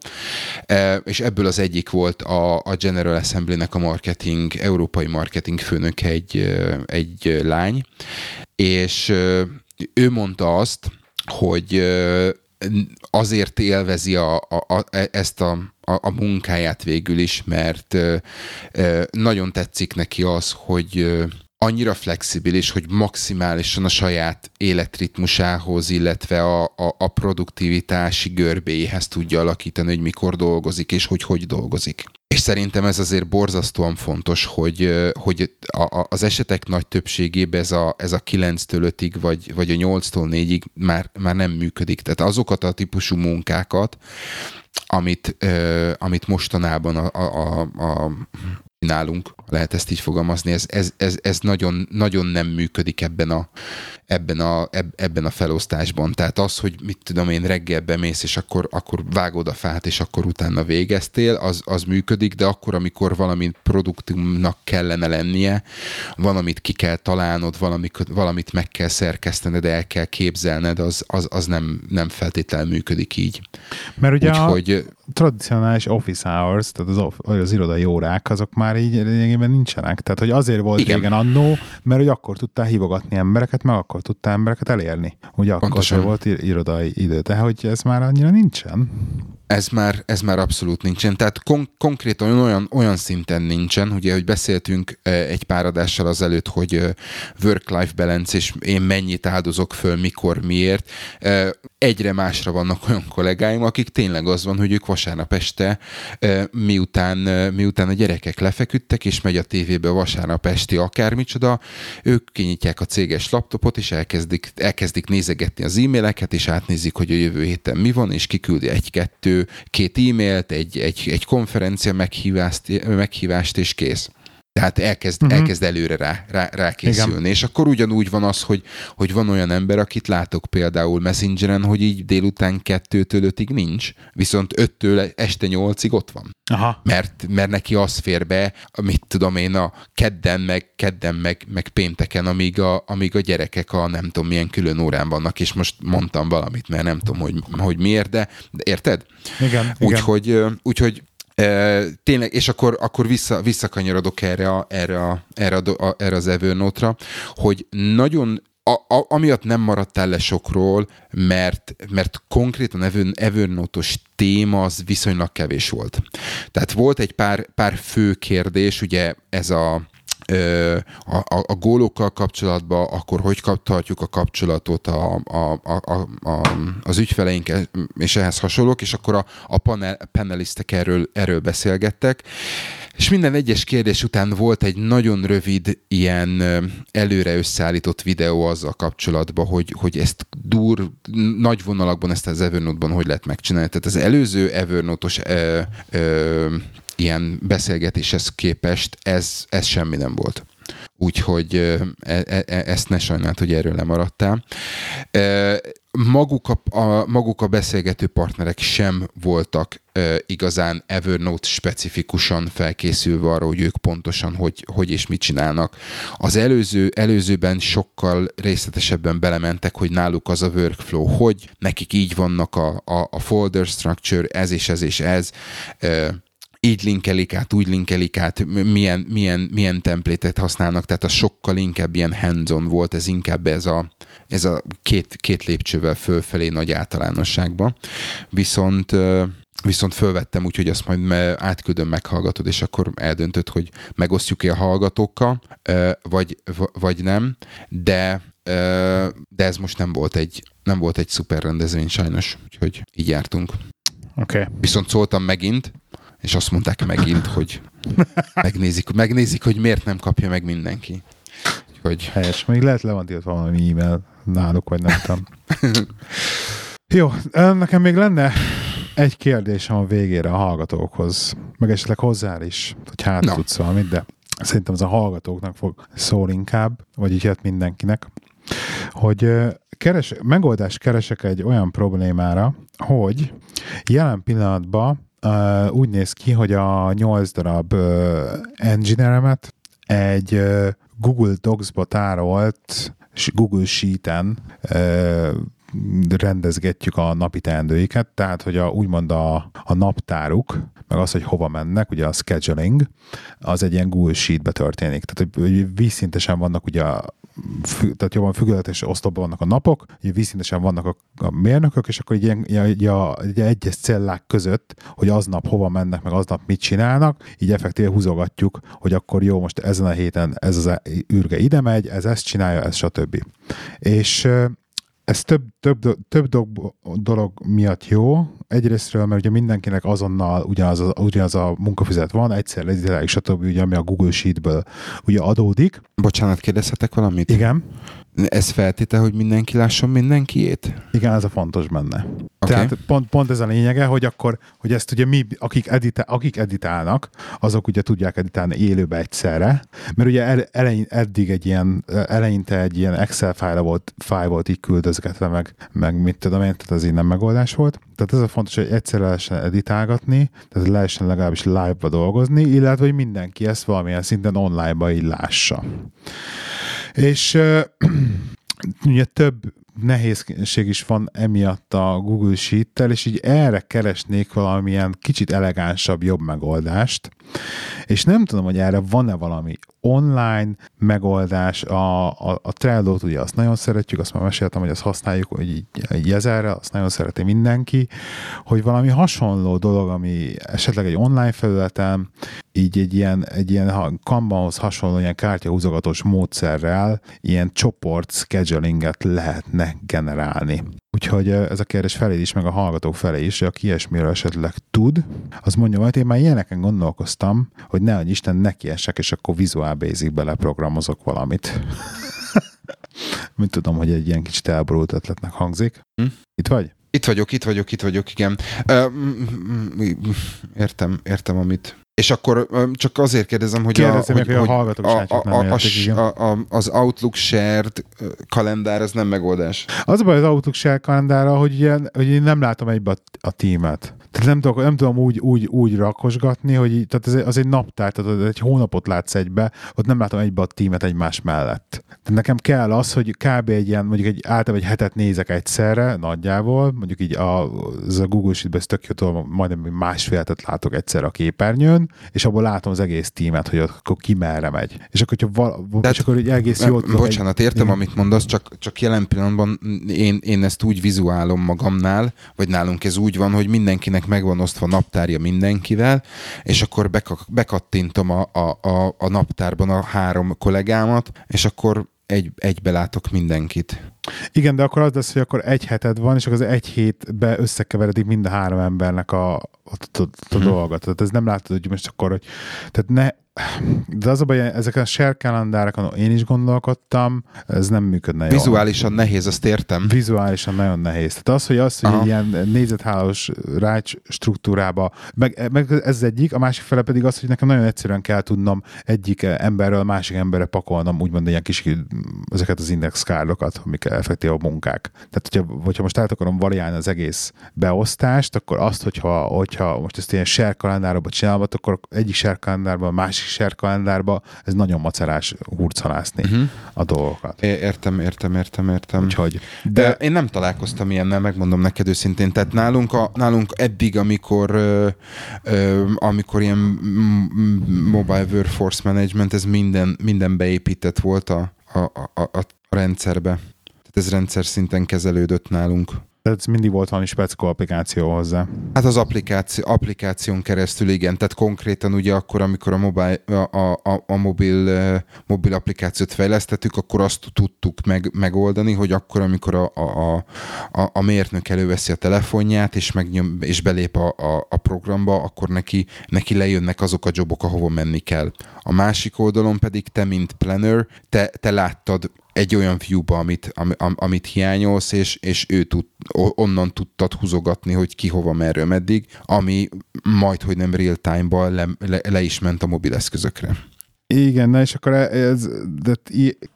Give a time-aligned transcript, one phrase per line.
[0.67, 6.01] e, és ebből az egyik volt a, a General Assembly-nek a marketing, európai marketing főnök
[6.01, 7.83] egy, e, egy lány,
[8.57, 9.47] és e,
[9.95, 10.91] ő mondta azt,
[11.25, 11.83] hogy
[13.11, 15.51] azért élvezi a, a, a, ezt a,
[15.81, 17.97] a, a munkáját végül is, mert
[19.11, 21.25] nagyon tetszik neki az, hogy
[21.63, 29.89] annyira flexibilis, hogy maximálisan a saját életritmusához, illetve a, a, a produktivitási görbéhez tudja alakítani,
[29.89, 32.05] hogy mikor dolgozik, és hogy hogy dolgozik.
[32.27, 37.73] És szerintem ez azért borzasztóan fontos, hogy, hogy a, a, az esetek nagy többségében ez
[37.73, 42.01] a, ez a 9-től 5-ig, vagy, vagy a 8-tól 4-ig már, már nem működik.
[42.01, 43.97] Tehát azokat a típusú munkákat,
[44.87, 48.11] amit, uh, amit mostanában a, a, a
[48.83, 53.49] nálunk, lehet ezt így fogalmazni, ez, ez, ez, ez nagyon, nagyon nem működik ebben a,
[54.07, 56.13] ebben, a, ebben a felosztásban.
[56.13, 60.01] Tehát az, hogy mit tudom én, reggel bemész, és akkor, akkor vágod a fát, és
[60.01, 65.63] akkor utána végeztél, az, az működik, de akkor, amikor valami produktumnak kellene lennie,
[66.17, 71.47] valamit ki kell találnod, valamit, valamit meg kell szerkesztened, el kell képzelned, az, az, az
[71.47, 73.41] nem, nem feltétlenül működik így.
[73.95, 78.95] Mert ugye Úgyhogy, a tradicionális office hours, tehát az, az irodai órák, azok már így
[78.95, 80.01] lényegében nincsenek.
[80.01, 80.95] Tehát, hogy azért volt Igen.
[80.95, 85.17] régen annó, mert hogy akkor tudtál hívogatni embereket, meg akkor tudtál embereket elérni.
[85.35, 85.99] Ugye Pontosan.
[85.99, 88.91] akkor volt irodai idő, de hogy ez már annyira nincsen
[89.53, 91.17] ez már, ez már abszolút nincsen.
[91.17, 96.81] Tehát kon- konkrétan olyan, olyan szinten nincsen, ugye, hogy beszéltünk egy pár adással azelőtt, hogy
[97.45, 100.91] work-life balance, és én mennyit áldozok föl, mikor, miért.
[101.79, 105.79] Egyre másra vannak olyan kollégáim, akik tényleg az van, hogy ők vasárnap este,
[106.51, 107.19] miután,
[107.55, 111.61] miután a gyerekek lefeküdtek, és megy a tévébe vasárnap esti akármicsoda,
[112.03, 117.15] ők kinyitják a céges laptopot, és elkezdik, elkezdik nézegetni az e-maileket, és átnézik, hogy a
[117.15, 123.59] jövő héten mi van, és kiküldi egy-kettő két e-mailt, egy, egy, egy konferencia meghívást, meghívást,
[123.59, 124.11] és kész.
[124.53, 125.39] Tehát elkezd, uh-huh.
[125.39, 127.13] elkezd előre rá, rá, rá készülni.
[127.13, 127.25] Igen.
[127.25, 128.63] És akkor ugyanúgy van az, hogy,
[128.95, 134.59] hogy van olyan ember, akit látok például Messengeren, hogy így délután kettőtől ötig nincs, viszont
[134.59, 136.31] öttől este nyolcig ott van.
[136.51, 136.81] Aha.
[136.85, 141.69] Mert, mert neki az fér be, mit tudom én, a kedden, meg, kedden, meg, meg
[141.69, 145.75] pénteken, amíg a, amíg a gyerekek a nem tudom milyen külön órán vannak, és most
[145.83, 148.29] mondtam valamit, mert nem tudom, hogy, hogy miért, de,
[148.65, 149.05] érted?
[149.41, 149.77] Igen.
[149.79, 151.03] Úgyhogy, úgyhogy
[152.03, 156.97] Tényleg, és akkor, akkor vissza, visszakanyarodok erre, a, erre, a, erre, a, erre az Evernote-ra,
[157.35, 164.83] hogy nagyon a, a, amiatt nem maradtál le sokról, mert, mert konkrétan Evernote-os téma az
[164.87, 166.03] viszonylag kevés volt.
[166.51, 169.83] Tehát volt egy pár, pár fő kérdés, ugye ez a
[171.05, 176.99] a, a, a gólokkal kapcsolatban, akkor hogy tartjuk a kapcsolatot a, a, a, a, az
[176.99, 177.63] ügyfeleinkkel,
[177.99, 182.23] és ehhez hasonlók, és akkor a, a panel, panelistek erről, erről beszélgettek,
[182.97, 186.43] és minden egyes kérdés után volt egy nagyon rövid ilyen
[186.91, 190.91] előre összeállított videó azzal kapcsolatban, hogy, hogy ezt dur,
[191.39, 193.69] nagy vonalakban ezt az Evernote-ban hogy lehet megcsinálni.
[193.69, 195.61] Tehát az előző Evernote-os ö,
[195.91, 196.55] ö,
[197.03, 200.45] ilyen beszélgetéshez képest ez, ez semmi nem volt.
[200.97, 204.45] Úgyhogy e, e, e, ezt ne sajnált, hogy erről lemaradtál.
[205.99, 213.47] Maguk a, a, maguk a beszélgető partnerek sem voltak e, igazán Evernote specifikusan felkészülve arra,
[213.47, 215.77] hogy ők pontosan hogy, hogy és mit csinálnak.
[216.17, 222.57] Az előző, előzőben sokkal részletesebben belementek, hogy náluk az a workflow, hogy nekik így vannak
[222.57, 225.31] a, a, a folder structure, ez és ez és ez.
[225.79, 226.15] E,
[226.67, 231.95] így linkelik át, úgy linkelik át, milyen, milyen, milyen templétet használnak, tehát az sokkal inkább
[231.95, 233.93] ilyen hands volt, ez inkább ez a,
[234.29, 237.77] ez a két, két lépcsővel fölfelé nagy általánosságban.
[238.31, 238.93] Viszont
[239.65, 245.43] viszont fölvettem úgy, hogy azt majd átküldöm, meghallgatod, és akkor eldöntöd, hogy megosztjuk-e a hallgatókkal,
[246.03, 246.37] vagy,
[246.73, 247.37] vagy nem,
[247.69, 248.23] de
[249.29, 253.53] de ez most nem volt egy, nem volt egy szuper rendezvény sajnos, úgyhogy így jártunk.
[254.17, 254.45] Okay.
[254.61, 255.73] Viszont szóltam megint,
[256.23, 257.61] és azt mondták megint, hogy
[258.35, 261.03] megnézik, megnézik, hogy miért nem kapja meg mindenki.
[261.83, 262.05] Hogy...
[262.05, 265.25] Helyes, még lehet le van tiltva valami e-mail náluk, vagy nem tudom.
[266.95, 268.33] Jó, nekem még lenne
[268.95, 273.35] egy kérdésem a végére a hallgatókhoz, meg esetleg hozzá is, hogy hát no.
[273.35, 274.05] tudsz valamit, de
[274.43, 278.07] szerintem az a hallgatóknak fog szól inkább, vagy így hát mindenkinek,
[278.91, 279.31] hogy
[279.69, 283.33] keres, megoldást keresek egy olyan problémára, hogy
[283.91, 285.11] jelen pillanatban
[285.71, 287.81] úgy néz ki, hogy a 8 darab uh,
[288.55, 289.55] engineeremet
[289.87, 290.69] egy uh,
[290.99, 292.95] Google Docs-ba tárolt
[293.35, 294.39] Google Sheet-en
[294.75, 295.29] uh,
[296.17, 300.59] rendezgetjük a napi teendőiket, tehát hogy a, úgymond a, a naptáruk,
[300.93, 302.83] meg az, hogy hova mennek, ugye a scheduling,
[303.39, 305.05] az egy ilyen Google Sheet-be történik.
[305.05, 306.83] Tehát, hogy vízszintesen vannak ugye
[307.81, 312.17] tehát jobban függőletes oszlopban vannak a napok, ugye vízszintesen vannak a, a mérnökök, és akkor
[312.17, 317.23] ilyen, ilyen, a, ugye egyes cellák között, hogy aznap hova mennek, meg aznap mit csinálnak,
[317.39, 320.81] így effektíve húzogatjuk, hogy akkor jó, most ezen a héten ez az
[321.13, 323.23] űrge ide megy, ez ezt csinálja, ez stb.
[323.79, 324.29] És
[325.13, 326.29] ez több, több, több
[326.95, 328.27] dolog, miatt jó.
[328.49, 333.43] Egyrésztről, mert ugye mindenkinek azonnal ugyanaz a, ugyanaz a munkafizet van, egyszer lezitelik, stb.
[333.43, 334.63] Ugye, ami a Google Sheet-ből
[335.07, 335.81] ugye adódik.
[335.95, 337.31] Bocsánat, kérdezhetek valamit?
[337.31, 337.65] Igen.
[338.15, 340.75] Ez feltétel, hogy mindenki lásson mindenkiét?
[340.93, 342.07] Igen, ez a fontos benne.
[342.43, 342.55] Okay.
[342.55, 346.37] Tehát pont, pont ez a lényege, hogy akkor, hogy ezt ugye mi, akik, edita, akik
[346.37, 347.09] editálnak,
[347.41, 349.63] azok ugye tudják editálni élőbe egyszerre,
[349.95, 354.61] mert ugye elein, eddig egy ilyen, eleinte egy ilyen Excel fájl volt, fájl volt így
[354.61, 357.79] küldözgetve, meg, meg mit tudom én, tehát az így nem megoldás volt.
[357.95, 362.95] Tehát ez a fontos, hogy egyszerre lehessen editálgatni, tehát lehessen legalábbis live-ba dolgozni, illetve hogy
[362.95, 365.65] mindenki ezt valamilyen szinten online-ba így lássa.
[366.93, 367.39] És
[368.85, 369.35] ugye több
[369.81, 376.21] nehézség is van emiatt a Google Sheet-tel, és így erre keresnék valamilyen kicsit elegánsabb, jobb
[376.21, 377.11] megoldást.
[377.87, 381.63] És nem tudom, hogy erre van-e valami online megoldás.
[381.63, 385.49] A, a, a Trello-t ugye azt nagyon szeretjük, azt már meséltem, hogy azt használjuk, hogy
[385.49, 387.89] így, így azt nagyon szereti mindenki,
[388.45, 392.11] hogy valami hasonló dolog, ami esetleg egy online felületen,
[392.53, 400.63] így egy ilyen, egy ilyen Kanbanhoz hasonló ilyen kártyahúzogatós módszerrel ilyen csoport schedulinget lehetne generálni.
[400.95, 404.55] Úgyhogy ez a kérdés felé is, meg a hallgatók felé is, hogy aki ilyesmiről esetleg
[404.71, 405.05] tud,
[405.41, 410.23] az mondja, hogy én már ilyeneken gondolkoztam, hogy ne Isten nekiesek, és akkor Visual Basic-be
[410.23, 411.61] leprogramozok valamit.
[413.37, 415.81] Mint tudom, hogy egy ilyen kicsit elborult ötletnek hangzik.
[416.03, 416.07] Hm?
[416.35, 416.73] Itt vagy?
[416.91, 418.39] Itt vagyok, itt vagyok, itt vagyok, igen.
[420.57, 425.05] Értem, értem, amit, és akkor csak azért kérdezem, hogy, a, hogy, hogy, a, hallgatók a,
[425.09, 425.57] a, a,
[425.97, 427.73] a, a, az Outlook shared
[428.29, 429.65] kalendár, az nem megoldás.
[429.85, 432.97] Az a baj az Outlook shared kalendára, hogy, ilyen, hogy én nem látom egybe a,
[433.21, 433.95] a tímet.
[434.13, 437.49] Tehát nem, tudok, nem tudom úgy, úgy, úgy rakosgatni, hogy így, tehát ez, az egy
[437.49, 441.85] naptár, tehát egy hónapot látsz egybe, ott nem látom egybe a tímet egymás mellett.
[441.87, 443.49] Tehát nekem kell az, hogy kb.
[443.49, 447.53] egy ilyen, mondjuk egy általában egy hetet nézek egyszerre, nagyjából, mondjuk így a,
[447.87, 452.25] az a Google Sheet-ben ez tök jó, majdnem másfél hetet látok egyszer a képernyőn, és
[452.25, 454.81] abból látom az egész tímet, hogy akkor ki merre megy.
[454.91, 458.59] És akkor, hogyha val- és akkor így egész jól Bocsánat, egy, értem, amit mondasz, csak,
[458.59, 459.59] csak jelen pillanatban
[459.89, 464.67] én, én ezt úgy vizuálom magamnál, vagy nálunk ez úgy van, hogy mindenkinek megvan osztva
[464.67, 466.03] naptárja mindenkivel,
[466.43, 466.91] és akkor
[467.29, 473.92] bekattintom a, a, a, a naptárban a három kollégámat, és akkor egy, egybe látok mindenkit.
[474.33, 477.39] Igen, de akkor az lesz, hogy akkor egy heted van, és akkor az egy hétbe
[477.39, 479.41] összekeveredik mind a három embernek a, a,
[479.93, 480.43] a, a hmm.
[480.43, 480.81] dolgot.
[480.81, 482.25] Tehát ez nem látod, hogy most akkor, hogy
[482.71, 483.09] tehát ne,
[483.87, 488.35] de az a baj, ezeken a share kalendárakon én is gondolkodtam, ez nem működne jól.
[488.35, 489.89] Vizuálisan nehéz, azt értem.
[489.89, 491.11] Vizuálisan nagyon nehéz.
[491.13, 492.01] Tehát az, hogy az, hogy Aha.
[492.01, 497.29] egy ilyen nézethálós rács struktúrába, meg, meg ez egyik, a másik fele pedig az, hogy
[497.29, 501.65] nekem nagyon egyszerűen kell tudnom egyik emberről a másik emberre pakolnom, úgymond ilyen kis
[502.33, 504.91] ezeket az indexkárdokat, amik effektív a munkák.
[504.93, 509.99] Tehát, hogyha, hogyha most át akarom variálni az egész beosztást, akkor azt, hogyha, hogyha most
[509.99, 514.81] ezt ilyen share kalendárba csinálom, akkor egyik share kalendárban, a másik share kalendárba, ez nagyon
[514.81, 516.49] macerás hurcolászni uh-huh.
[516.73, 517.43] a dolgokat.
[517.43, 519.05] É, értem, értem, értem, értem.
[519.05, 519.83] Úgyhogy, de...
[519.83, 522.33] de én nem találkoztam ilyennel, megmondom neked őszintén.
[522.33, 524.89] Tehát nálunk, a, nálunk eddig, amikor ö,
[525.43, 526.59] ö, amikor ilyen
[527.91, 531.79] mobile workforce management, ez minden, minden beépített volt a, a,
[532.15, 533.39] a, a rendszerbe.
[533.93, 535.93] Tehát ez rendszer szinten kezelődött nálunk.
[536.23, 538.47] Tehát mindig volt valami speciális applikáció hozzá.
[538.75, 544.05] Hát az applikáció, applikáción keresztül igen, tehát konkrétan ugye akkor, amikor a, mobile, a, a,
[544.07, 550.25] a mobil, mobil applikációt fejlesztettük, akkor azt tudtuk meg, megoldani, hogy akkor, amikor a, a,
[550.73, 555.49] a, a mérnök előveszi a telefonját, és, megnyom, és belép a, a, a programba, akkor
[555.49, 558.33] neki, neki lejönnek azok a jobok, ahova menni kell.
[558.61, 563.73] A másik oldalon pedig te, mint planner, te, te láttad egy olyan viewba, amit, am,
[563.77, 565.85] am, amit hiányolsz, és, és ő tud,
[566.35, 569.69] onnan tudtad húzogatni, hogy ki hova, merről, meddig, ami
[570.03, 573.57] majd, hogy nem real time-ban le, le, le is ment a mobileszközökre.
[574.15, 575.49] Igen, na és akkor ez,
[575.83, 575.95] de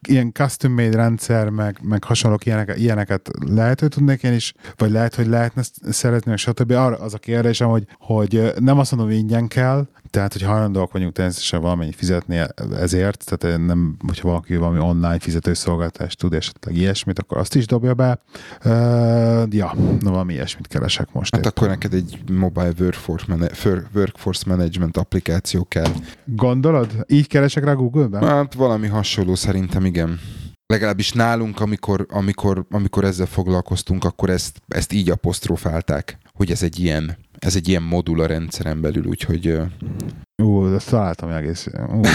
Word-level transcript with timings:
ilyen 0.08 0.32
custom-made 0.32 0.96
rendszer, 0.96 1.48
meg, 1.48 1.78
meg 1.82 2.04
hasonlók 2.04 2.46
ilyenek, 2.46 2.72
ilyeneket 2.78 3.30
lehet, 3.38 3.80
hogy 3.80 3.88
tudnék 3.88 4.22
én 4.22 4.32
is, 4.32 4.54
vagy 4.76 4.90
lehet, 4.90 5.14
hogy 5.14 5.26
lehetne 5.26 5.62
szeretni, 5.90 6.32
és 6.32 6.40
stb. 6.40 6.70
Arra 6.70 6.96
az 6.96 7.14
a 7.14 7.18
kérdésem, 7.18 7.68
hogy, 7.68 7.86
hogy 7.98 8.52
nem 8.58 8.78
azt 8.78 8.90
mondom, 8.90 9.10
hogy 9.10 9.18
ingyen 9.18 9.48
kell, 9.48 9.88
tehát, 10.16 10.32
hogy 10.32 10.42
hajlandóak 10.42 10.92
vagyunk 10.92 11.12
természetesen 11.12 11.60
valamennyit 11.60 11.94
fizetni 11.94 12.40
ezért, 12.78 13.24
tehát 13.24 13.58
nem, 13.58 13.96
hogyha 14.06 14.28
valaki 14.28 14.56
valami 14.56 14.78
online 14.78 15.18
fizetőszolgáltást 15.18 16.18
tud, 16.18 16.34
esetleg 16.34 16.76
ilyesmit, 16.76 17.18
akkor 17.18 17.38
azt 17.38 17.54
is 17.54 17.66
dobja 17.66 17.94
be. 17.94 18.18
Uh, 18.64 18.72
ja, 19.50 19.74
na 20.00 20.10
valami 20.10 20.32
ilyesmit 20.32 20.66
keresek 20.66 21.12
most. 21.12 21.34
Hát 21.34 21.44
éppen. 21.44 21.52
akkor 21.56 21.68
neked 21.68 21.94
egy 21.94 22.18
mobile 22.32 22.72
workforce, 22.78 23.24
man- 23.28 23.80
workforce 23.94 24.42
management 24.46 24.96
applikáció 24.96 25.64
kell. 25.64 25.92
Gondolod? 26.24 27.04
Így 27.08 27.26
keresek 27.26 27.64
rá 27.64 27.72
Google-ben? 27.72 28.22
Hát 28.22 28.54
valami 28.54 28.86
hasonló 28.86 29.34
szerintem, 29.34 29.84
igen 29.84 30.20
legalábbis 30.66 31.12
nálunk, 31.12 31.60
amikor, 31.60 32.06
amikor, 32.10 32.66
amikor 32.70 33.04
ezzel 33.04 33.26
foglalkoztunk, 33.26 34.04
akkor 34.04 34.30
ezt, 34.30 34.60
ezt 34.68 34.92
így 34.92 35.10
apostrofálták, 35.10 36.18
hogy 36.32 36.50
ez 36.50 36.62
egy 36.62 36.78
ilyen 36.78 37.16
ez 37.38 37.56
egy 37.56 37.68
ilyen 37.68 37.82
modul 37.82 38.20
a 38.20 38.26
rendszeren 38.26 38.80
belül, 38.80 39.04
úgyhogy... 39.06 39.58
Ú, 40.42 40.74
ezt 40.74 40.90
találtam 40.90 41.30
egész. 41.30 41.66
Ú. 41.92 42.00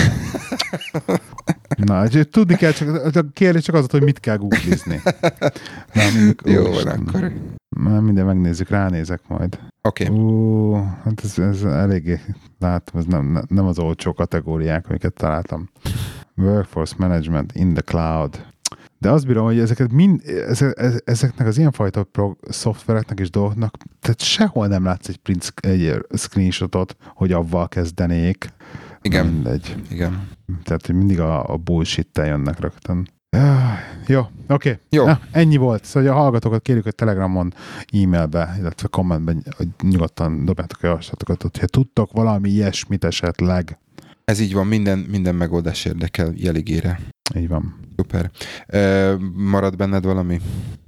Na, 1.75 2.07
tudni 2.07 2.55
kell, 2.55 2.71
csak 2.71 3.15
a 3.15 3.21
kérdés 3.33 3.63
csak 3.63 3.75
az, 3.75 3.85
hogy 3.89 4.03
mit 4.03 4.19
kell 4.19 4.37
googlizni. 4.37 5.01
Mondjuk, 5.93 6.41
Jó, 6.45 6.63
van 6.63 6.87
akkor. 6.87 7.33
Na, 7.69 8.01
minden 8.01 8.25
megnézzük, 8.25 8.69
ránézek 8.69 9.21
majd. 9.27 9.59
Oké. 9.81 10.05
Okay. 10.05 10.17
Ú, 10.17 10.73
hát 10.73 11.21
ez, 11.23 11.39
ez 11.39 11.63
eléggé, 11.63 12.19
látom, 12.59 12.99
ez 12.99 13.05
nem, 13.05 13.43
nem 13.47 13.65
az 13.65 13.79
olcsó 13.79 14.13
kategóriák, 14.13 14.89
amiket 14.89 15.13
találtam. 15.13 15.69
Workforce 16.35 16.95
Management 16.97 17.51
in 17.55 17.73
the 17.73 17.81
Cloud. 17.81 18.45
De 19.01 19.09
azt 19.09 19.27
bírom, 19.27 19.45
hogy 19.45 19.59
ezeket 19.59 19.91
mind, 19.91 20.21
ezek, 20.47 21.01
ezeknek 21.05 21.47
az 21.47 21.57
ilyenfajta 21.57 22.03
pro, 22.03 22.33
szoftvereknek 22.49 23.19
és 23.19 23.29
dolgoknak, 23.29 23.77
tehát 23.99 24.21
sehol 24.21 24.67
nem 24.67 24.83
látsz 24.83 25.07
egy 25.07 25.17
print 25.17 25.53
egy 25.55 26.05
screenshotot, 26.13 26.95
hogy 27.15 27.31
avval 27.31 27.67
kezdenék. 27.67 28.53
Igen. 29.01 29.25
Mindegy. 29.25 29.75
Igen. 29.89 30.27
Tehát, 30.63 30.85
hogy 30.85 30.95
mindig 30.95 31.19
a, 31.19 31.53
a 31.53 31.57
bullshit-tel 31.57 32.25
jönnek 32.25 32.59
rögtön. 32.59 33.07
Jó, 34.07 34.19
oké. 34.19 34.29
Okay. 34.47 34.77
Jó. 34.89 35.05
Na, 35.05 35.19
ennyi 35.31 35.57
volt. 35.57 35.85
Szóval 35.85 36.09
a 36.09 36.13
hallgatókat 36.13 36.61
kérjük, 36.61 36.83
hogy 36.83 36.95
Telegramon, 36.95 37.53
e-mailbe, 38.03 38.55
illetve 38.59 38.87
kommentben 38.87 39.43
nyugodtan 39.81 40.45
dobjátok 40.45 40.83
a 40.83 40.87
javaslatokat, 40.87 41.41
hogyha 41.41 41.65
tudtok 41.65 42.11
valami 42.11 42.49
ilyesmit 42.49 43.03
esetleg. 43.03 43.79
Ez 44.25 44.39
így 44.39 44.53
van, 44.53 44.67
minden, 44.67 44.99
minden 44.99 45.35
megoldás 45.35 45.85
érdekel 45.85 46.33
jeligére. 46.35 46.99
Így 47.35 47.47
van. 47.47 47.75
Szuper. 47.95 48.31
E, 48.67 49.15
marad 49.35 49.75
benned 49.75 50.03
valami? 50.03 50.41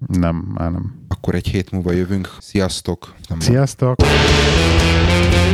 Nem, 0.08 0.36
már 0.36 0.72
nem. 0.72 0.96
Akkor 1.08 1.36
egy 1.36 1.48
hét 1.48 1.72
múlva 1.72 1.92
jövünk. 1.92 2.36
Sziasztok! 2.40 3.14
Nem 3.30 3.40
Sziasztok! 3.40 3.96
Van. 4.02 5.53